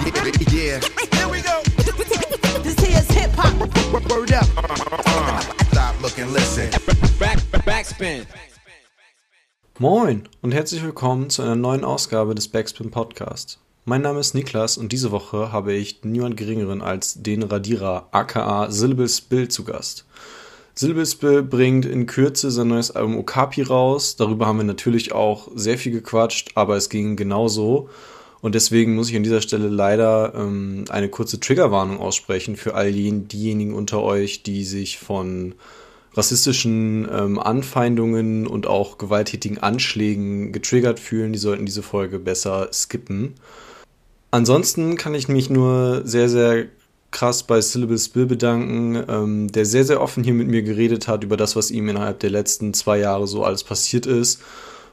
[0.50, 0.80] Yeah.
[1.12, 1.60] Here we go.
[2.62, 3.52] This here's hip hop.
[4.10, 4.46] Word up.
[5.70, 6.70] Stop, look and listen.
[7.18, 8.24] Back, backspin.
[9.78, 13.58] Moin und herzlich willkommen zu einer neuen Ausgabe des Backspin Podcasts.
[13.84, 18.70] Mein Name ist Niklas und diese Woche habe ich niemand geringeren als den Radierer aka
[18.70, 20.06] Syllables Bill zu Gast.
[20.74, 24.16] Syllables Bill bringt in Kürze sein neues Album Okapi raus.
[24.16, 27.90] Darüber haben wir natürlich auch sehr viel gequatscht, aber es ging genauso.
[28.42, 32.90] Und deswegen muss ich an dieser Stelle leider ähm, eine kurze Triggerwarnung aussprechen für all
[32.92, 35.54] diejenigen unter euch, die sich von
[36.14, 43.34] rassistischen ähm, Anfeindungen und auch gewalttätigen Anschlägen getriggert fühlen, die sollten diese Folge besser skippen.
[44.30, 46.66] Ansonsten kann ich mich nur sehr, sehr
[47.10, 51.24] krass bei Syllables Bill bedanken, ähm, der sehr, sehr offen hier mit mir geredet hat
[51.24, 54.40] über das, was ihm innerhalb der letzten zwei Jahre so alles passiert ist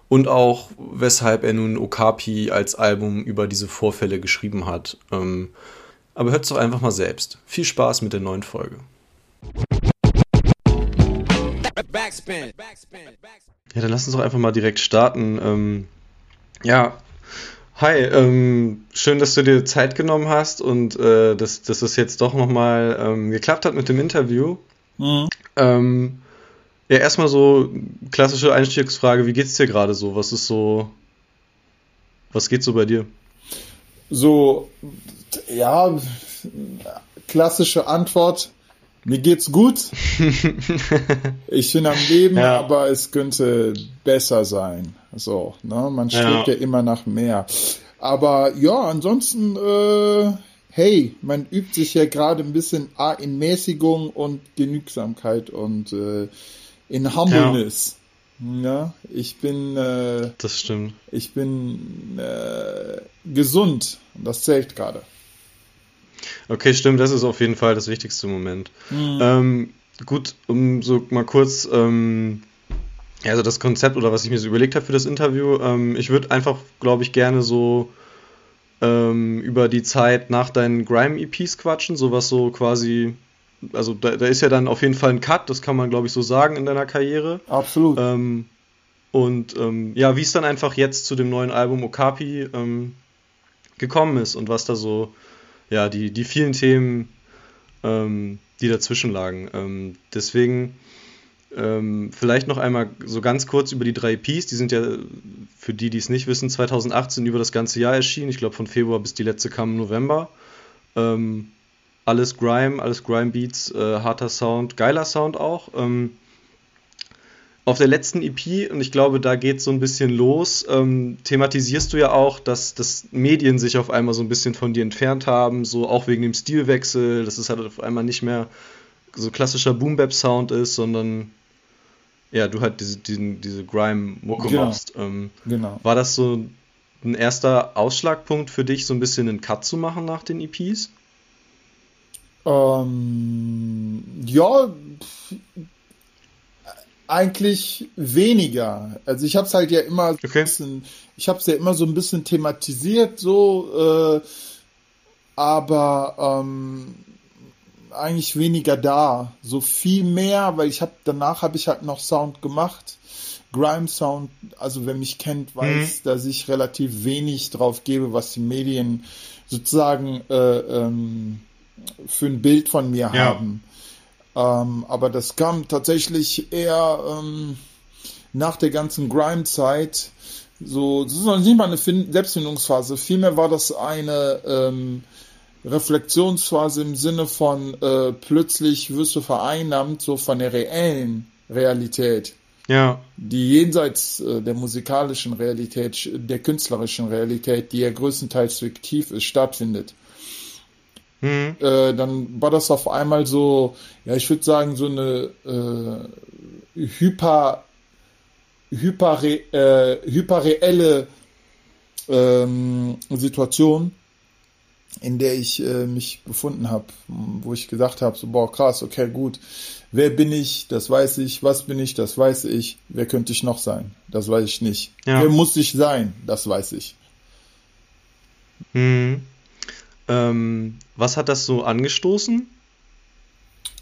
[0.10, 4.98] und auch weshalb er nun Okapi als Album über diese Vorfälle geschrieben hat.
[5.12, 5.50] Ähm,
[6.16, 7.40] aber hört es doch einfach mal selbst.
[7.46, 8.78] Viel Spaß mit der neuen Folge.
[13.76, 15.40] Ja, dann lass uns doch einfach mal direkt starten.
[15.42, 15.88] Ähm,
[16.64, 16.98] ja,
[17.76, 22.22] hi, ähm, schön, dass du dir Zeit genommen hast und äh, dass, dass es jetzt
[22.22, 24.58] doch nochmal ähm, geklappt hat mit dem Interview.
[24.98, 25.30] Mhm.
[26.90, 27.70] Ja, erstmal so
[28.12, 30.16] klassische Einstiegsfrage, wie geht's dir gerade so?
[30.16, 30.90] Was ist so,
[32.32, 33.06] was geht so bei dir?
[34.10, 34.70] So,
[35.54, 35.98] ja,
[37.28, 38.52] klassische Antwort,
[39.04, 39.80] mir geht's gut.
[41.48, 42.60] ich bin am Leben, ja.
[42.60, 44.96] aber es könnte besser sein.
[45.14, 45.90] So, ne?
[45.92, 46.54] Man strebt ja.
[46.54, 47.46] ja immer nach mehr.
[48.00, 50.34] Aber ja, ansonsten, äh,
[50.70, 56.28] hey, man übt sich ja gerade ein bisschen in Mäßigung und Genügsamkeit und äh,
[56.90, 57.98] in Humbleness.
[58.40, 58.62] Ja.
[58.62, 59.78] ja ich bin.
[59.78, 60.94] Äh, das stimmt.
[61.12, 65.02] Ich bin äh, gesund und das zählt gerade.
[66.50, 68.72] Okay, stimmt, das ist auf jeden Fall das wichtigste Moment.
[68.90, 69.20] Mhm.
[69.22, 69.74] Ähm,
[70.06, 72.44] gut, um so mal kurz, ähm,
[73.24, 76.10] also das Konzept oder was ich mir so überlegt habe für das Interview, ähm, ich
[76.10, 77.92] würde einfach, glaube ich, gerne so
[78.82, 83.16] ähm, über die Zeit nach deinen Grime-EPs quatschen, sowas so quasi,
[83.74, 86.08] also da, da, ist ja dann auf jeden Fall ein Cut, das kann man, glaube
[86.08, 87.40] ich, so sagen in deiner Karriere.
[87.48, 87.98] Absolut.
[88.00, 88.46] Ähm,
[89.12, 92.50] und ähm, ja, wie es dann einfach jetzt zu dem neuen Album Okapi
[93.78, 95.14] gekommen ist und was da so
[95.70, 97.10] ja, die, die vielen Themen,
[97.84, 99.50] ähm, die dazwischen lagen.
[99.54, 100.76] Ähm, deswegen
[101.56, 104.48] ähm, vielleicht noch einmal so ganz kurz über die drei EPs.
[104.48, 104.82] Die sind ja,
[105.58, 108.30] für die, die es nicht wissen, 2018 über das ganze Jahr erschienen.
[108.30, 110.30] Ich glaube, von Februar bis die letzte kam im November.
[110.96, 111.52] Ähm,
[112.08, 115.70] alles Grime, alles Grime Beats, äh, harter Sound, geiler Sound auch.
[115.76, 116.12] Ähm,
[117.66, 121.92] auf der letzten EP, und ich glaube, da geht so ein bisschen los, ähm, thematisierst
[121.92, 125.28] du ja auch, dass, dass Medien sich auf einmal so ein bisschen von dir entfernt
[125.28, 128.48] haben, so auch wegen dem Stilwechsel, dass es halt auf einmal nicht mehr
[129.14, 131.32] so klassischer Boom-Bap-Sound ist, sondern
[132.32, 134.66] ja, du halt diese, diesen, diese Grime-Mucke genau.
[134.66, 134.94] machst.
[134.96, 135.78] Ähm, genau.
[135.84, 136.46] War das so
[137.04, 140.90] ein erster Ausschlagpunkt für dich, so ein bisschen einen Cut zu machen nach den EPs?
[142.48, 144.70] Ähm, ja,
[147.08, 149.00] eigentlich weniger.
[149.06, 150.28] Also ich habe es halt ja immer okay.
[150.28, 150.86] so ein bisschen,
[151.18, 154.28] ich habe es ja immer so ein bisschen thematisiert, so, äh,
[155.36, 156.96] aber ähm,
[157.92, 159.34] eigentlich weniger da.
[159.42, 162.98] So viel mehr, weil ich habe danach habe ich halt noch Sound gemacht.
[163.52, 166.04] Grime Sound, also wer mich kennt, weiß, mhm.
[166.04, 169.04] dass ich relativ wenig drauf gebe, was die Medien
[169.48, 171.42] sozusagen äh, ähm,
[172.06, 173.14] für ein Bild von mir ja.
[173.14, 173.64] haben.
[174.36, 177.58] Ähm, aber das kam tatsächlich eher ähm,
[178.34, 180.12] nach der ganzen Grime-Zeit.
[180.64, 182.98] So, das ist noch nicht mal eine Find Selbstfindungsphase.
[182.98, 185.04] Vielmehr war das eine ähm,
[185.66, 192.34] Reflexionsphase im Sinne von äh, plötzlich wirst du vereinnahmt, so von der reellen Realität.
[192.68, 193.00] Ja.
[193.16, 199.94] Die jenseits äh, der musikalischen Realität, der künstlerischen Realität, die ja größtenteils fiktiv ist, stattfindet.
[201.22, 201.56] Mhm.
[201.60, 203.76] Äh, dann war das auf einmal so,
[204.06, 207.64] ja, ich würde sagen, so eine äh, hyper,
[208.70, 211.08] hyper, äh, hyperreelle
[212.08, 213.92] ähm, Situation,
[215.02, 219.10] in der ich äh, mich befunden habe, wo ich gedacht habe, so, boah, krass, okay,
[219.10, 219.40] gut,
[219.92, 223.44] wer bin ich, das weiß ich, was bin ich, das weiß ich, wer könnte ich
[223.44, 224.94] noch sein, das weiß ich nicht.
[225.06, 225.22] Ja.
[225.22, 226.96] Wer muss ich sein, das weiß ich.
[228.74, 229.22] Mhm.
[230.08, 232.48] Ähm, was hat das so angestoßen?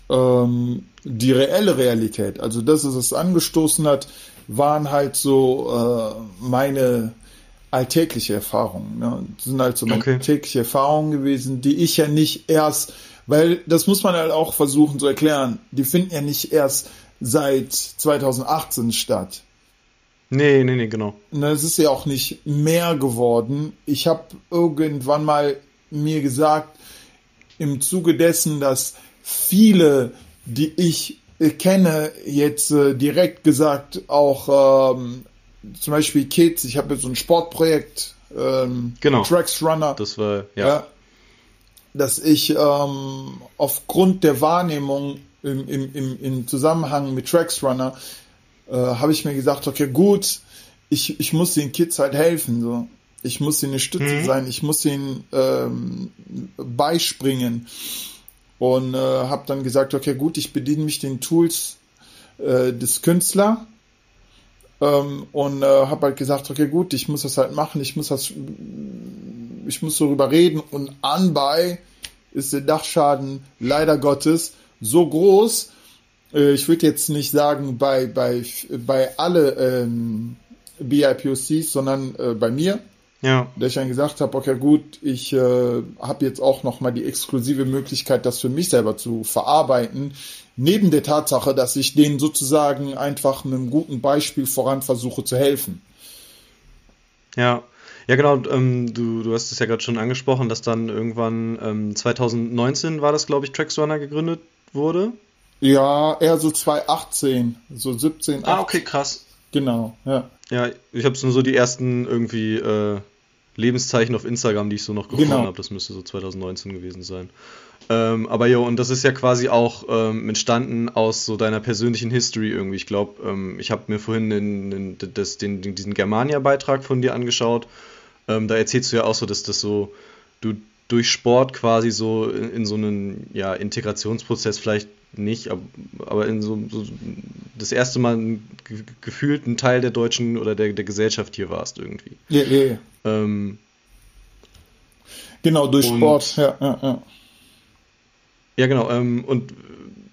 [0.10, 2.39] Ähm, die reelle Realität.
[2.39, 4.07] Also das, was es angestoßen hat,
[4.48, 7.13] waren halt so äh, meine
[7.72, 9.00] alltägliche Erfahrungen.
[9.00, 9.25] Ne?
[9.36, 10.19] Das sind halt so meine okay.
[10.19, 12.94] tägliche Erfahrungen gewesen, die ich ja nicht erst,
[13.28, 16.89] weil das muss man halt auch versuchen zu erklären, die finden ja nicht erst
[17.19, 19.42] seit 2018 statt.
[20.30, 21.16] Nee, nee, nee, genau.
[21.31, 23.74] Ne, es ist ja auch nicht mehr geworden.
[23.86, 25.57] Ich habe irgendwann mal
[25.92, 26.78] mir gesagt,
[27.58, 30.12] im Zuge dessen, dass viele,
[30.46, 31.20] die ich
[31.58, 35.26] kenne, jetzt äh, direkt gesagt auch ähm,
[35.80, 39.24] zum Beispiel Kids, ich habe jetzt so ein Sportprojekt, ähm, genau.
[39.24, 39.94] Tracks Runner.
[39.98, 40.68] Das war, ja.
[40.68, 40.88] ja
[41.96, 47.96] dass ich ähm, aufgrund der Wahrnehmung im, im, im, im Zusammenhang mit Tracks Runner
[48.68, 50.42] äh, habe ich mir gesagt, okay, gut,
[50.90, 52.62] ich, ich muss den Kids halt helfen.
[52.62, 52.88] So.
[53.25, 54.25] Ich muss ihnen eine Stütze mhm.
[54.25, 56.12] sein, ich muss ihnen ähm,
[56.57, 57.68] beispringen.
[58.57, 61.77] Und äh, habe dann gesagt, okay, gut, ich bediene mich den Tools
[62.38, 63.57] äh, des Künstlers
[64.81, 68.10] ähm, und äh, habe halt gesagt, okay, gut, ich muss das halt machen, ich muss
[68.10, 68.31] das,
[69.68, 71.80] ich muss darüber reden und anbei
[72.33, 75.71] ist der Dachschaden leider Gottes so groß.
[76.33, 78.44] Äh, ich würde jetzt nicht sagen bei bei
[78.86, 80.36] bei alle ähm,
[80.80, 82.80] BIPOCs, sondern äh, bei mir.
[83.22, 83.48] Ja.
[83.56, 87.06] Da ich dann gesagt habe, okay, gut, ich äh, habe jetzt auch noch mal die
[87.06, 90.14] exklusive Möglichkeit, das für mich selber zu verarbeiten.
[90.58, 95.38] Neben der Tatsache, dass ich denen sozusagen einfach mit einem guten Beispiel voran versuche zu
[95.38, 95.82] helfen.
[97.36, 97.64] Ja,
[98.08, 98.42] ja, genau.
[98.50, 103.12] Ähm, du, du hast es ja gerade schon angesprochen, dass dann irgendwann ähm, 2019 war
[103.12, 104.42] das, glaube ich, Tracksrunner gegründet
[104.74, 105.14] wurde.
[105.60, 108.40] Ja, eher so 2018, so 17.
[108.40, 108.46] 18.
[108.46, 109.26] Ah, okay, krass.
[109.52, 110.30] Genau, ja.
[110.51, 113.00] Ja, ich habe nur so die ersten irgendwie äh,
[113.56, 115.45] Lebenszeichen auf Instagram, die ich so noch gefunden genau.
[115.45, 115.57] habe.
[115.57, 117.30] Das müsste so 2019 gewesen sein.
[117.89, 122.09] Ähm, aber jo, und das ist ja quasi auch ähm, entstanden aus so deiner persönlichen
[122.09, 122.77] History irgendwie.
[122.77, 127.13] Ich glaube, ähm, ich habe mir vorhin den, den, das, den, diesen Germania-Beitrag von dir
[127.13, 127.68] angeschaut.
[128.27, 129.94] Ähm, da erzählst du ja auch so, dass das so,
[130.42, 130.56] du
[130.88, 135.62] durch Sport quasi so in, in so einen ja, Integrationsprozess vielleicht nicht, aber,
[136.06, 136.86] aber in so, so,
[137.57, 138.40] das erste Mal
[139.02, 142.18] gefühlt ein Teil der deutschen oder der, der Gesellschaft hier warst irgendwie.
[142.30, 142.78] Ja, ja, ja.
[143.04, 143.57] Ähm,
[145.42, 147.02] genau, durch Sport, ja, ja, ja.
[148.57, 148.90] Ja, genau.
[148.90, 149.54] Ähm, und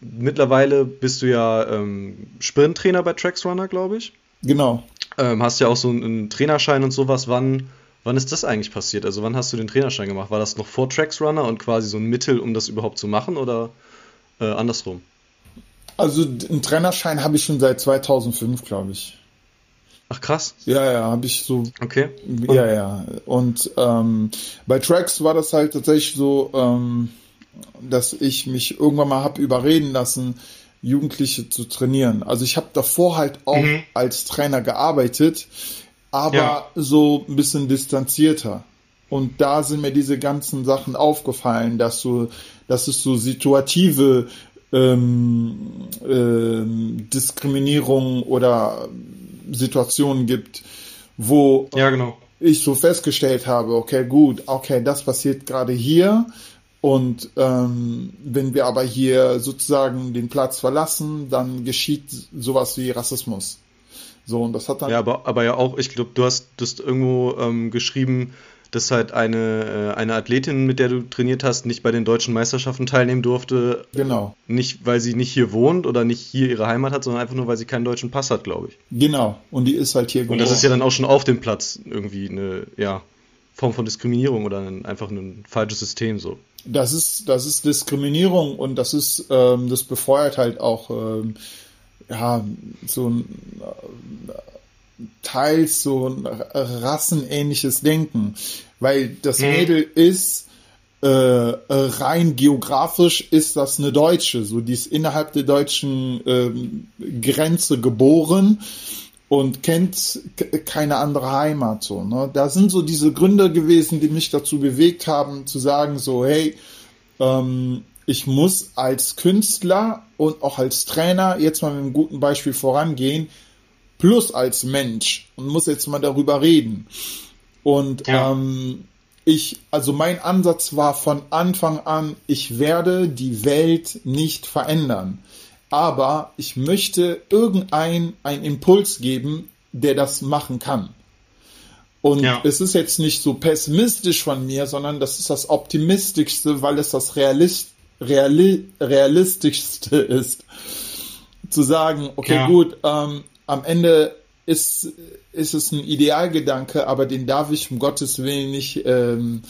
[0.01, 4.13] mittlerweile bist du ja ähm, Sprinttrainer bei Tracksrunner, glaube ich.
[4.43, 4.83] Genau.
[5.19, 7.29] Ähm, hast ja auch so einen Trainerschein und sowas.
[7.29, 7.69] Wann,
[8.03, 9.05] wann ist das eigentlich passiert?
[9.05, 10.31] Also wann hast du den Trainerschein gemacht?
[10.31, 13.37] War das noch vor Tracksrunner und quasi so ein Mittel, um das überhaupt zu machen
[13.37, 13.71] oder
[14.41, 15.03] äh, andersrum?
[15.97, 19.19] Also einen Trainerschein habe ich schon seit 2005, glaube ich.
[20.09, 20.55] Ach krass.
[20.67, 21.65] Ja, ja, habe ich so.
[21.81, 22.11] Okay.
[22.27, 22.53] Und?
[22.53, 23.05] Ja, ja.
[23.25, 24.31] Und ähm,
[24.67, 26.51] bei Tracks war das halt tatsächlich so.
[26.55, 27.11] Ähm,
[27.81, 30.37] dass ich mich irgendwann mal habe überreden lassen,
[30.81, 32.23] Jugendliche zu trainieren.
[32.23, 33.83] Also ich habe davor halt auch mhm.
[33.95, 35.47] als Trainer gearbeitet,
[36.11, 36.67] aber ja.
[36.75, 38.65] so ein bisschen distanzierter.
[39.09, 42.31] Und da sind mir diese ganzen Sachen aufgefallen, dass so,
[42.67, 44.29] dass es so situative
[44.73, 48.89] ähm, ähm, Diskriminierung oder
[49.51, 50.63] Situationen gibt,
[51.17, 52.17] wo ja, genau.
[52.41, 56.27] ich so festgestellt habe, okay, gut, okay, das passiert gerade hier,
[56.83, 63.61] und ähm, wenn wir aber hier sozusagen den Platz verlassen, dann geschieht sowas wie Rassismus.
[64.27, 64.91] So, und das hat dann.
[64.91, 68.35] Ja, aber, aber ja auch, ich glaube, du hast das irgendwo ähm, geschrieben,
[68.73, 72.35] dass halt eine, äh, eine Athletin, mit der du trainiert hast, nicht bei den deutschen
[72.35, 73.87] Meisterschaften teilnehmen durfte.
[73.95, 74.35] Genau.
[74.49, 77.47] Nicht, weil sie nicht hier wohnt oder nicht hier ihre Heimat hat, sondern einfach nur,
[77.47, 78.79] weil sie keinen deutschen Pass hat, glaube ich.
[78.91, 79.39] Genau.
[79.51, 80.41] Und die ist halt hier geboren.
[80.41, 83.03] Und das ist ja dann auch schon auf dem Platz irgendwie eine, ja,
[83.55, 86.39] Form von Diskriminierung oder ein, einfach ein falsches System so.
[86.65, 91.35] Das ist, das ist Diskriminierung und das ist, ähm, das befeuert halt auch ähm,
[92.09, 92.45] ja,
[92.87, 93.25] so ein
[93.61, 94.52] äh,
[95.23, 98.35] teils so ein rassenähnliches Denken.
[98.81, 99.47] Weil das mhm.
[99.47, 100.49] Mädel ist
[101.03, 106.87] äh, rein geografisch ist das eine Deutsche, so die ist innerhalb der deutschen ähm,
[107.21, 108.61] Grenze geboren
[109.29, 110.21] und kennt
[110.65, 112.05] keine andere Heimat so.
[112.05, 112.31] Ne?
[112.33, 116.55] Da sind so diese Gründe gewesen, die mich dazu bewegt haben, zu sagen so, hey,
[117.19, 122.53] ähm, ich muss als Künstler und auch als Trainer jetzt mal mit einem guten Beispiel
[122.53, 123.29] vorangehen,
[124.03, 126.87] plus als Mensch und muss jetzt mal darüber reden.
[127.63, 128.33] Und ja.
[128.33, 128.85] ähm,
[129.25, 135.19] ich, also mein Ansatz war von Anfang an, ich werde die Welt nicht verändern
[135.73, 140.91] aber ich möchte irgendein einen Impuls geben, der das machen kann.
[142.03, 142.43] Und ja.
[142.45, 146.91] es ist jetzt nicht so pessimistisch von mir, sondern das ist das optimistischste, weil es
[146.91, 147.71] das Realist,
[148.03, 150.45] Reali, realistischste ist.
[151.49, 152.47] Zu sagen, okay, ja.
[152.47, 154.17] gut, ähm, am Ende
[154.47, 154.89] ist,
[155.33, 159.43] ist es ein Idealgedanke, aber den darf ich um Gottes Willen nicht ähm,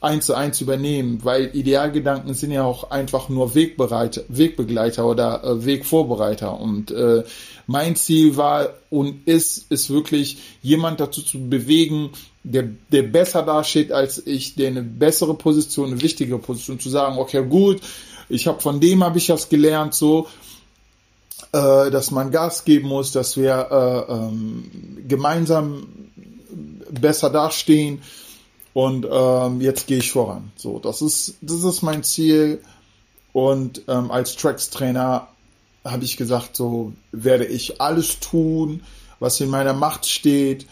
[0.00, 5.64] eins zu eins übernehmen, weil Idealgedanken sind ja auch einfach nur Wegbereiter, Wegbegleiter oder äh,
[5.66, 6.58] Wegvorbereiter.
[6.58, 7.24] Und äh,
[7.66, 12.10] mein Ziel war und ist, ist wirklich jemand dazu zu bewegen,
[12.44, 17.18] der, der besser dasteht als ich, der eine bessere Position, eine wichtige Position, zu sagen,
[17.18, 17.80] okay, gut,
[18.30, 20.28] ich habe von dem habe ich das gelernt, so
[21.52, 23.68] äh, dass man Gas geben muss, dass wir
[24.08, 25.86] äh, ähm, gemeinsam
[26.90, 28.02] besser dastehen
[28.72, 30.52] und ähm, jetzt gehe ich voran.
[30.56, 32.62] So, das ist, das ist mein Ziel.
[33.32, 35.28] Und ähm, als Tracks-Trainer
[35.84, 38.82] habe ich gesagt, so werde ich alles tun,
[39.18, 40.66] was in meiner Macht steht.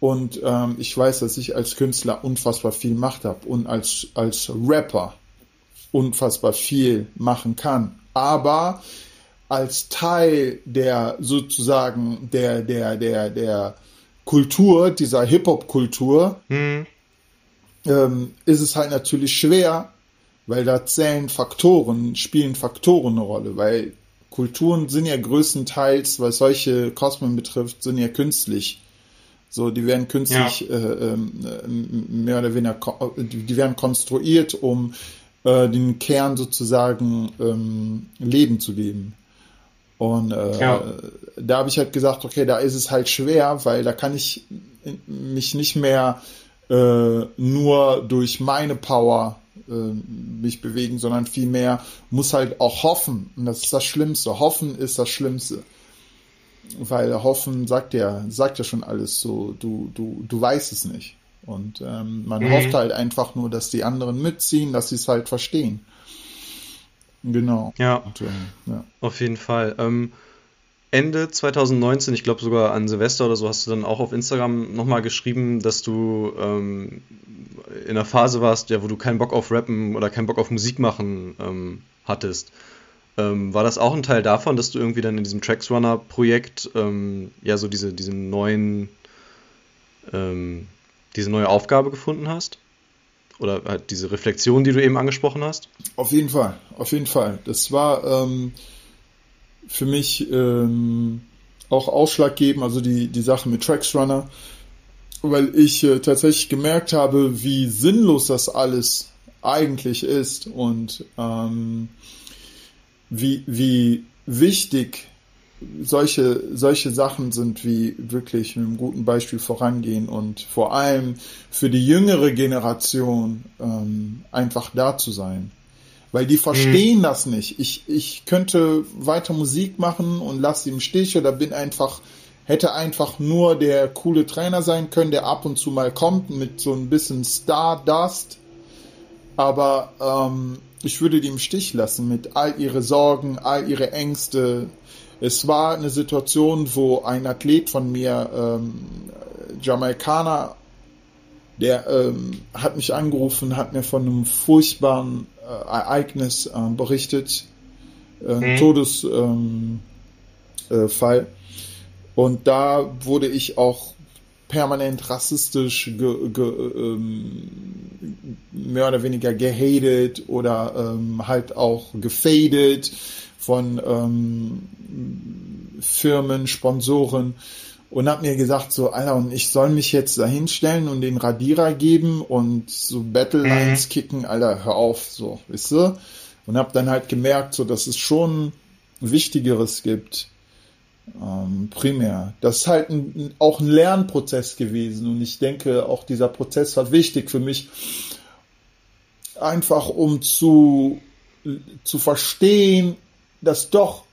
[0.00, 4.50] Und ähm, ich weiß, dass ich als Künstler unfassbar viel Macht habe und als, als
[4.66, 5.14] Rapper
[5.90, 7.98] unfassbar viel machen kann.
[8.14, 8.82] Aber
[9.48, 13.74] als Teil der sozusagen der, der, der, der
[14.24, 16.86] Kultur, dieser Hip-Hop-Kultur, mhm
[17.88, 19.92] ähm, ist es halt natürlich schwer,
[20.46, 23.92] weil da zählen Faktoren, spielen Faktoren eine Rolle, weil
[24.30, 28.80] Kulturen sind ja größtenteils, was solche Kosmen betrifft, sind ja künstlich.
[29.50, 30.76] So, die werden künstlich ja.
[30.76, 31.16] äh, äh,
[31.66, 32.78] mehr oder weniger,
[33.16, 34.94] die werden konstruiert, um
[35.44, 39.14] äh, den Kern sozusagen ähm, Leben zu geben.
[39.98, 40.82] Und äh, ja.
[41.36, 44.44] da habe ich halt gesagt, okay, da ist es halt schwer, weil da kann ich
[45.06, 46.22] mich nicht mehr
[46.70, 49.38] äh, nur durch meine Power
[49.68, 53.30] äh, mich bewegen, sondern vielmehr muss halt auch hoffen.
[53.36, 54.38] Und das ist das Schlimmste.
[54.38, 55.62] Hoffen ist das Schlimmste.
[56.78, 61.16] Weil Hoffen sagt ja, sagt ja schon alles so, du, du, du weißt es nicht.
[61.46, 62.52] Und ähm, man mhm.
[62.52, 65.80] hofft halt einfach nur, dass die anderen mitziehen, dass sie es halt verstehen.
[67.24, 67.72] Genau.
[67.78, 68.26] Ja, Und, äh,
[68.66, 68.84] ja.
[69.00, 69.74] auf jeden Fall.
[69.78, 70.12] Ähm,
[70.90, 74.74] Ende 2019, ich glaube sogar an Silvester oder so, hast du dann auch auf Instagram
[74.74, 77.02] nochmal geschrieben, dass du ähm,
[77.84, 80.50] in einer Phase warst, ja, wo du keinen Bock auf Rappen oder keinen Bock auf
[80.50, 82.52] Musik machen ähm, hattest.
[83.18, 87.32] Ähm, war das auch ein Teil davon, dass du irgendwie dann in diesem Tracksrunner-Projekt ähm,
[87.42, 88.88] ja so diese, diese neuen,
[90.12, 90.68] ähm,
[91.16, 92.58] diese neue Aufgabe gefunden hast?
[93.38, 95.68] Oder halt diese Reflexion, die du eben angesprochen hast?
[95.96, 97.38] Auf jeden Fall, auf jeden Fall.
[97.44, 98.52] Das war ähm,
[99.68, 101.22] für mich ähm,
[101.68, 104.28] auch ausschlaggebend, also die, die Sache mit Tracksrunner,
[105.22, 111.88] weil ich äh, tatsächlich gemerkt habe, wie sinnlos das alles eigentlich ist und ähm,
[113.10, 115.06] wie, wie wichtig
[115.82, 121.14] solche, solche Sachen sind, wie wirklich mit einem guten Beispiel vorangehen und vor allem
[121.50, 125.50] für die jüngere Generation ähm, einfach da zu sein
[126.12, 127.02] weil die verstehen mhm.
[127.02, 127.58] das nicht.
[127.58, 132.00] Ich, ich könnte weiter Musik machen und lasse sie im Stich oder bin einfach,
[132.44, 136.60] hätte einfach nur der coole Trainer sein können, der ab und zu mal kommt mit
[136.60, 138.38] so ein bisschen Stardust.
[139.36, 144.68] Aber ähm, ich würde die im Stich lassen mit all ihre Sorgen, all ihre Ängste.
[145.20, 148.74] Es war eine Situation, wo ein Athlet von mir, ähm,
[149.60, 150.54] Jamaikaner,
[151.60, 157.44] der ähm, hat mich angerufen, hat mir von einem furchtbaren äh, Ereignis äh, berichtet,
[158.24, 158.56] äh, mhm.
[158.58, 159.10] Todesfall.
[159.10, 159.80] Ähm,
[160.70, 161.24] äh,
[162.14, 163.94] und da wurde ich auch
[164.48, 167.48] permanent rassistisch ge, ge, ähm,
[168.52, 172.90] mehr oder weniger gehatet oder ähm, halt auch gefadet
[173.38, 174.62] von ähm,
[175.80, 177.34] Firmen, Sponsoren
[177.90, 181.16] und hat mir gesagt so, Alter, und ich soll mich jetzt da hinstellen und den
[181.16, 183.48] Radierer geben und so Battle mhm.
[183.48, 185.98] Lines kicken, Alter, hör auf, so, wisst ihr?
[186.46, 188.52] Und hab dann halt gemerkt, so, dass es schon
[189.00, 190.28] Wichtigeres gibt,
[191.20, 192.34] ähm, primär.
[192.40, 196.90] Das ist halt ein, auch ein Lernprozess gewesen und ich denke, auch dieser Prozess war
[196.90, 197.68] wichtig für mich,
[199.40, 201.00] einfach um zu,
[201.84, 202.96] zu verstehen,
[203.40, 204.04] dass doch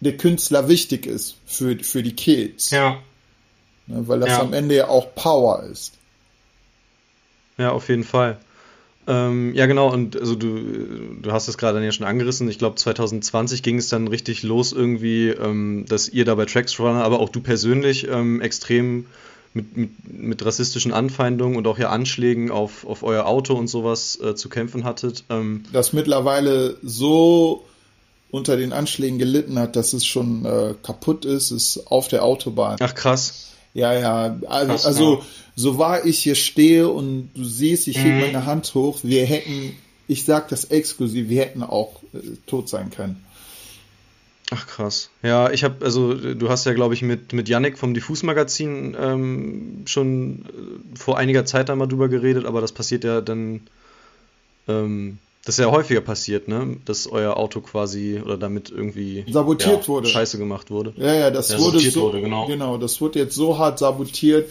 [0.00, 2.70] der Künstler wichtig ist für, für die Kids.
[2.70, 2.98] Ja.
[3.86, 4.40] Ne, weil das ja.
[4.40, 5.94] am Ende ja auch Power ist.
[7.56, 8.38] Ja, auf jeden Fall.
[9.08, 10.58] Ähm, ja, genau, und also du,
[11.22, 12.48] du hast es gerade ja schon angerissen.
[12.50, 17.02] Ich glaube, 2020 ging es dann richtig los, irgendwie, ähm, dass ihr da bei Tracksrunner,
[17.02, 19.06] aber auch du persönlich ähm, extrem
[19.54, 24.20] mit, mit, mit, rassistischen Anfeindungen und auch ja Anschlägen auf, auf euer Auto und sowas
[24.22, 25.24] äh, zu kämpfen hattet.
[25.30, 27.64] Ähm, das mittlerweile so
[28.30, 32.76] unter den Anschlägen gelitten hat, dass es schon äh, kaputt ist, ist auf der Autobahn.
[32.80, 33.52] Ach krass.
[33.74, 34.38] Ja, ja.
[34.48, 35.20] Also, Krass, also ja.
[35.56, 38.20] so wahr ich hier stehe und du siehst, ich hebe mhm.
[38.20, 42.90] meine Hand hoch, wir hätten, ich sag das exklusiv, wir hätten auch äh, tot sein
[42.90, 43.24] können.
[44.50, 45.10] Ach krass.
[45.22, 49.82] Ja, ich habe, also du hast ja, glaube ich, mit, mit Yannick vom Diffus-Magazin ähm,
[49.84, 53.60] schon äh, vor einiger Zeit da mal drüber geredet, aber das passiert ja dann,
[54.66, 56.76] ähm, das ist ja häufiger passiert, ne?
[56.84, 60.08] Dass euer Auto quasi oder damit irgendwie sabotiert ja, wurde.
[60.08, 60.92] Scheiße gemacht wurde.
[60.96, 62.46] Ja, ja, das ja, wurde so, wurde, genau.
[62.46, 64.50] genau, das wurde jetzt so hart sabotiert,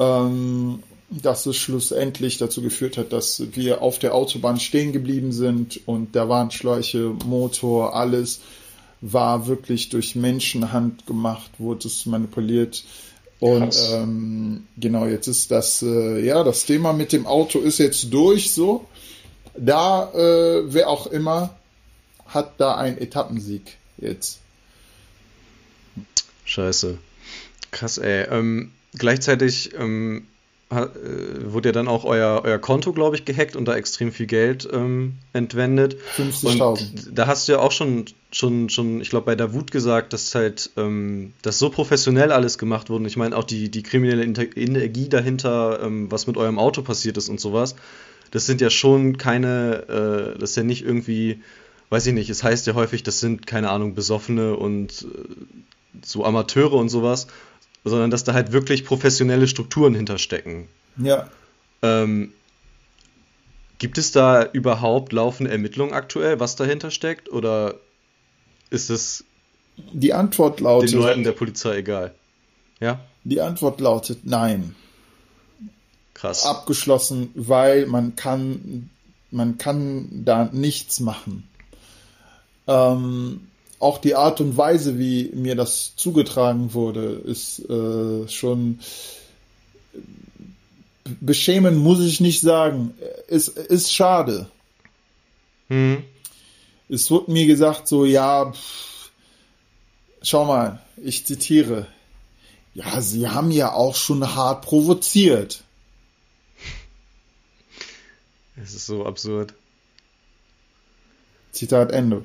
[0.00, 5.80] ähm, dass es schlussendlich dazu geführt hat, dass wir auf der Autobahn stehen geblieben sind
[5.86, 8.40] und der Warnschläuche, Motor, alles
[9.00, 12.84] war wirklich durch Menschenhand gemacht, wurde es manipuliert.
[13.38, 18.12] Und ähm, genau, jetzt ist das, äh, ja, das Thema mit dem Auto ist jetzt
[18.12, 18.86] durch so.
[19.56, 21.54] Da, äh, wer auch immer,
[22.26, 24.40] hat da einen Etappensieg jetzt.
[26.44, 26.98] Scheiße.
[27.70, 28.26] Krass, ey.
[28.30, 30.26] Ähm, gleichzeitig ähm,
[30.70, 30.86] äh,
[31.44, 34.68] wurde ja dann auch euer, euer Konto, glaube ich, gehackt und da extrem viel Geld
[34.72, 35.96] ähm, entwendet.
[36.16, 37.12] 50.000.
[37.12, 40.70] Da hast du ja auch schon, schon, schon ich glaube, bei Davut gesagt, dass halt
[40.76, 43.06] ähm, das so professionell alles gemacht wurde.
[43.06, 47.28] Ich meine, auch die, die kriminelle Energie dahinter, ähm, was mit eurem Auto passiert ist
[47.28, 47.76] und sowas.
[48.34, 51.42] Das sind ja schon keine, äh, das ist ja nicht irgendwie,
[51.88, 56.24] weiß ich nicht, es heißt ja häufig, das sind, keine Ahnung, Besoffene und äh, so
[56.24, 57.28] Amateure und sowas
[57.84, 60.68] sondern dass da halt wirklich professionelle Strukturen hinterstecken.
[60.96, 61.28] Ja.
[61.82, 62.32] Ähm,
[63.78, 67.30] gibt es da überhaupt laufende Ermittlungen aktuell, was dahinter steckt?
[67.30, 67.74] Oder
[68.70, 69.24] ist es
[69.92, 72.14] die Antwort lautet den Leuten der Polizei egal?
[72.80, 73.00] Ja?
[73.24, 74.74] Die Antwort lautet nein.
[76.14, 76.44] Krass.
[76.44, 78.90] Abgeschlossen, weil man kann,
[79.30, 81.48] man kann da nichts machen.
[82.66, 88.78] Ähm, auch die Art und Weise, wie mir das zugetragen wurde, ist äh, schon
[91.20, 92.94] beschämen, muss ich nicht sagen.
[93.28, 94.48] Es ist, ist schade.
[95.68, 96.04] Mhm.
[96.88, 99.10] Es wurde mir gesagt, so, ja, pff,
[100.22, 101.86] schau mal, ich zitiere.
[102.74, 105.62] Ja, sie haben ja auch schon hart provoziert.
[108.60, 109.54] Es ist so absurd.
[111.52, 112.24] Zitat Ende.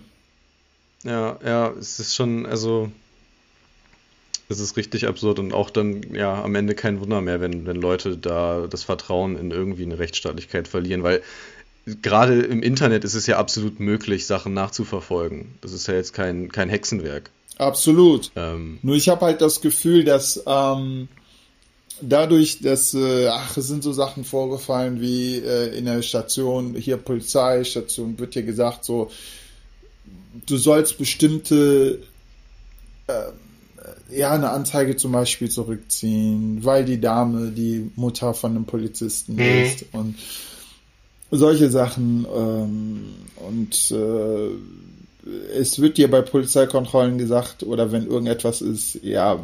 [1.03, 2.91] Ja, ja, es ist schon, also
[4.49, 7.77] es ist richtig absurd und auch dann, ja, am Ende kein Wunder mehr, wenn, wenn
[7.77, 11.21] Leute da das Vertrauen in irgendwie eine Rechtsstaatlichkeit verlieren, weil
[12.01, 15.55] gerade im Internet ist es ja absolut möglich, Sachen nachzuverfolgen.
[15.61, 17.29] Das ist ja jetzt kein, kein Hexenwerk.
[17.57, 18.31] Absolut.
[18.35, 21.09] Ähm, Nur ich habe halt das Gefühl, dass ähm,
[22.01, 26.97] dadurch, dass, äh, ach, es sind so Sachen vorgefallen wie äh, in der Station, hier
[26.97, 29.09] Polizeistation, wird hier gesagt, so,
[30.45, 31.99] du sollst bestimmte
[33.07, 33.31] äh,
[34.11, 39.39] ja eine Anzeige zum Beispiel zurückziehen, weil die Dame die Mutter von einem Polizisten mhm.
[39.41, 40.15] ist und
[41.31, 44.49] solche Sachen ähm, und äh,
[45.55, 49.39] es wird dir bei Polizeikontrollen gesagt oder wenn irgendetwas ist, ja,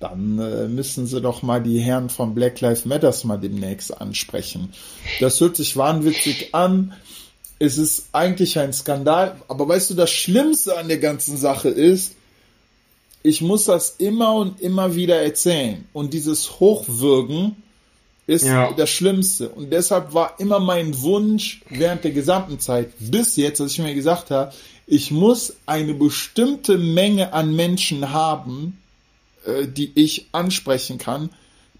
[0.00, 4.72] dann äh, müssen sie doch mal die Herren von Black Lives Matters mal demnächst ansprechen.
[5.20, 6.94] Das hört sich wahnwitzig an,
[7.58, 9.36] es ist eigentlich ein Skandal.
[9.48, 12.14] Aber weißt du, das Schlimmste an der ganzen Sache ist,
[13.22, 15.84] ich muss das immer und immer wieder erzählen.
[15.92, 17.56] Und dieses Hochwürgen
[18.26, 18.72] ist ja.
[18.72, 19.48] das Schlimmste.
[19.48, 23.94] Und deshalb war immer mein Wunsch während der gesamten Zeit bis jetzt, dass ich mir
[23.94, 24.52] gesagt habe,
[24.86, 28.78] ich muss eine bestimmte Menge an Menschen haben,
[29.48, 31.30] äh, die ich ansprechen kann,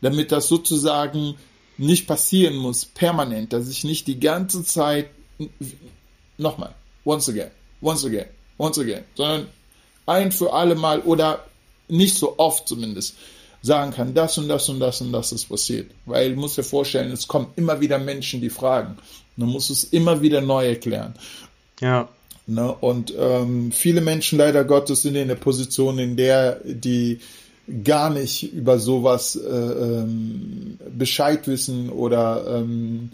[0.01, 1.35] damit das sozusagen
[1.77, 5.11] nicht passieren muss, permanent, dass ich nicht die ganze Zeit
[6.37, 7.51] nochmal, once again,
[7.81, 8.27] once again,
[8.59, 9.47] once again, sondern
[10.07, 11.45] ein für alle Mal oder
[11.89, 13.17] nicht so oft zumindest
[13.63, 15.91] sagen kann, das und das und das und das ist passiert.
[16.07, 18.97] Weil du musst dir vorstellen, es kommen immer wieder Menschen, die fragen.
[19.37, 21.15] Man muss es immer wieder neu erklären.
[21.81, 22.09] Ja.
[22.47, 22.73] Ne?
[22.73, 27.21] Und ähm, viele Menschen leider Gottes sind in der Position, in der die
[27.85, 33.11] gar nicht über sowas äh, ähm, Bescheid wissen oder ähm,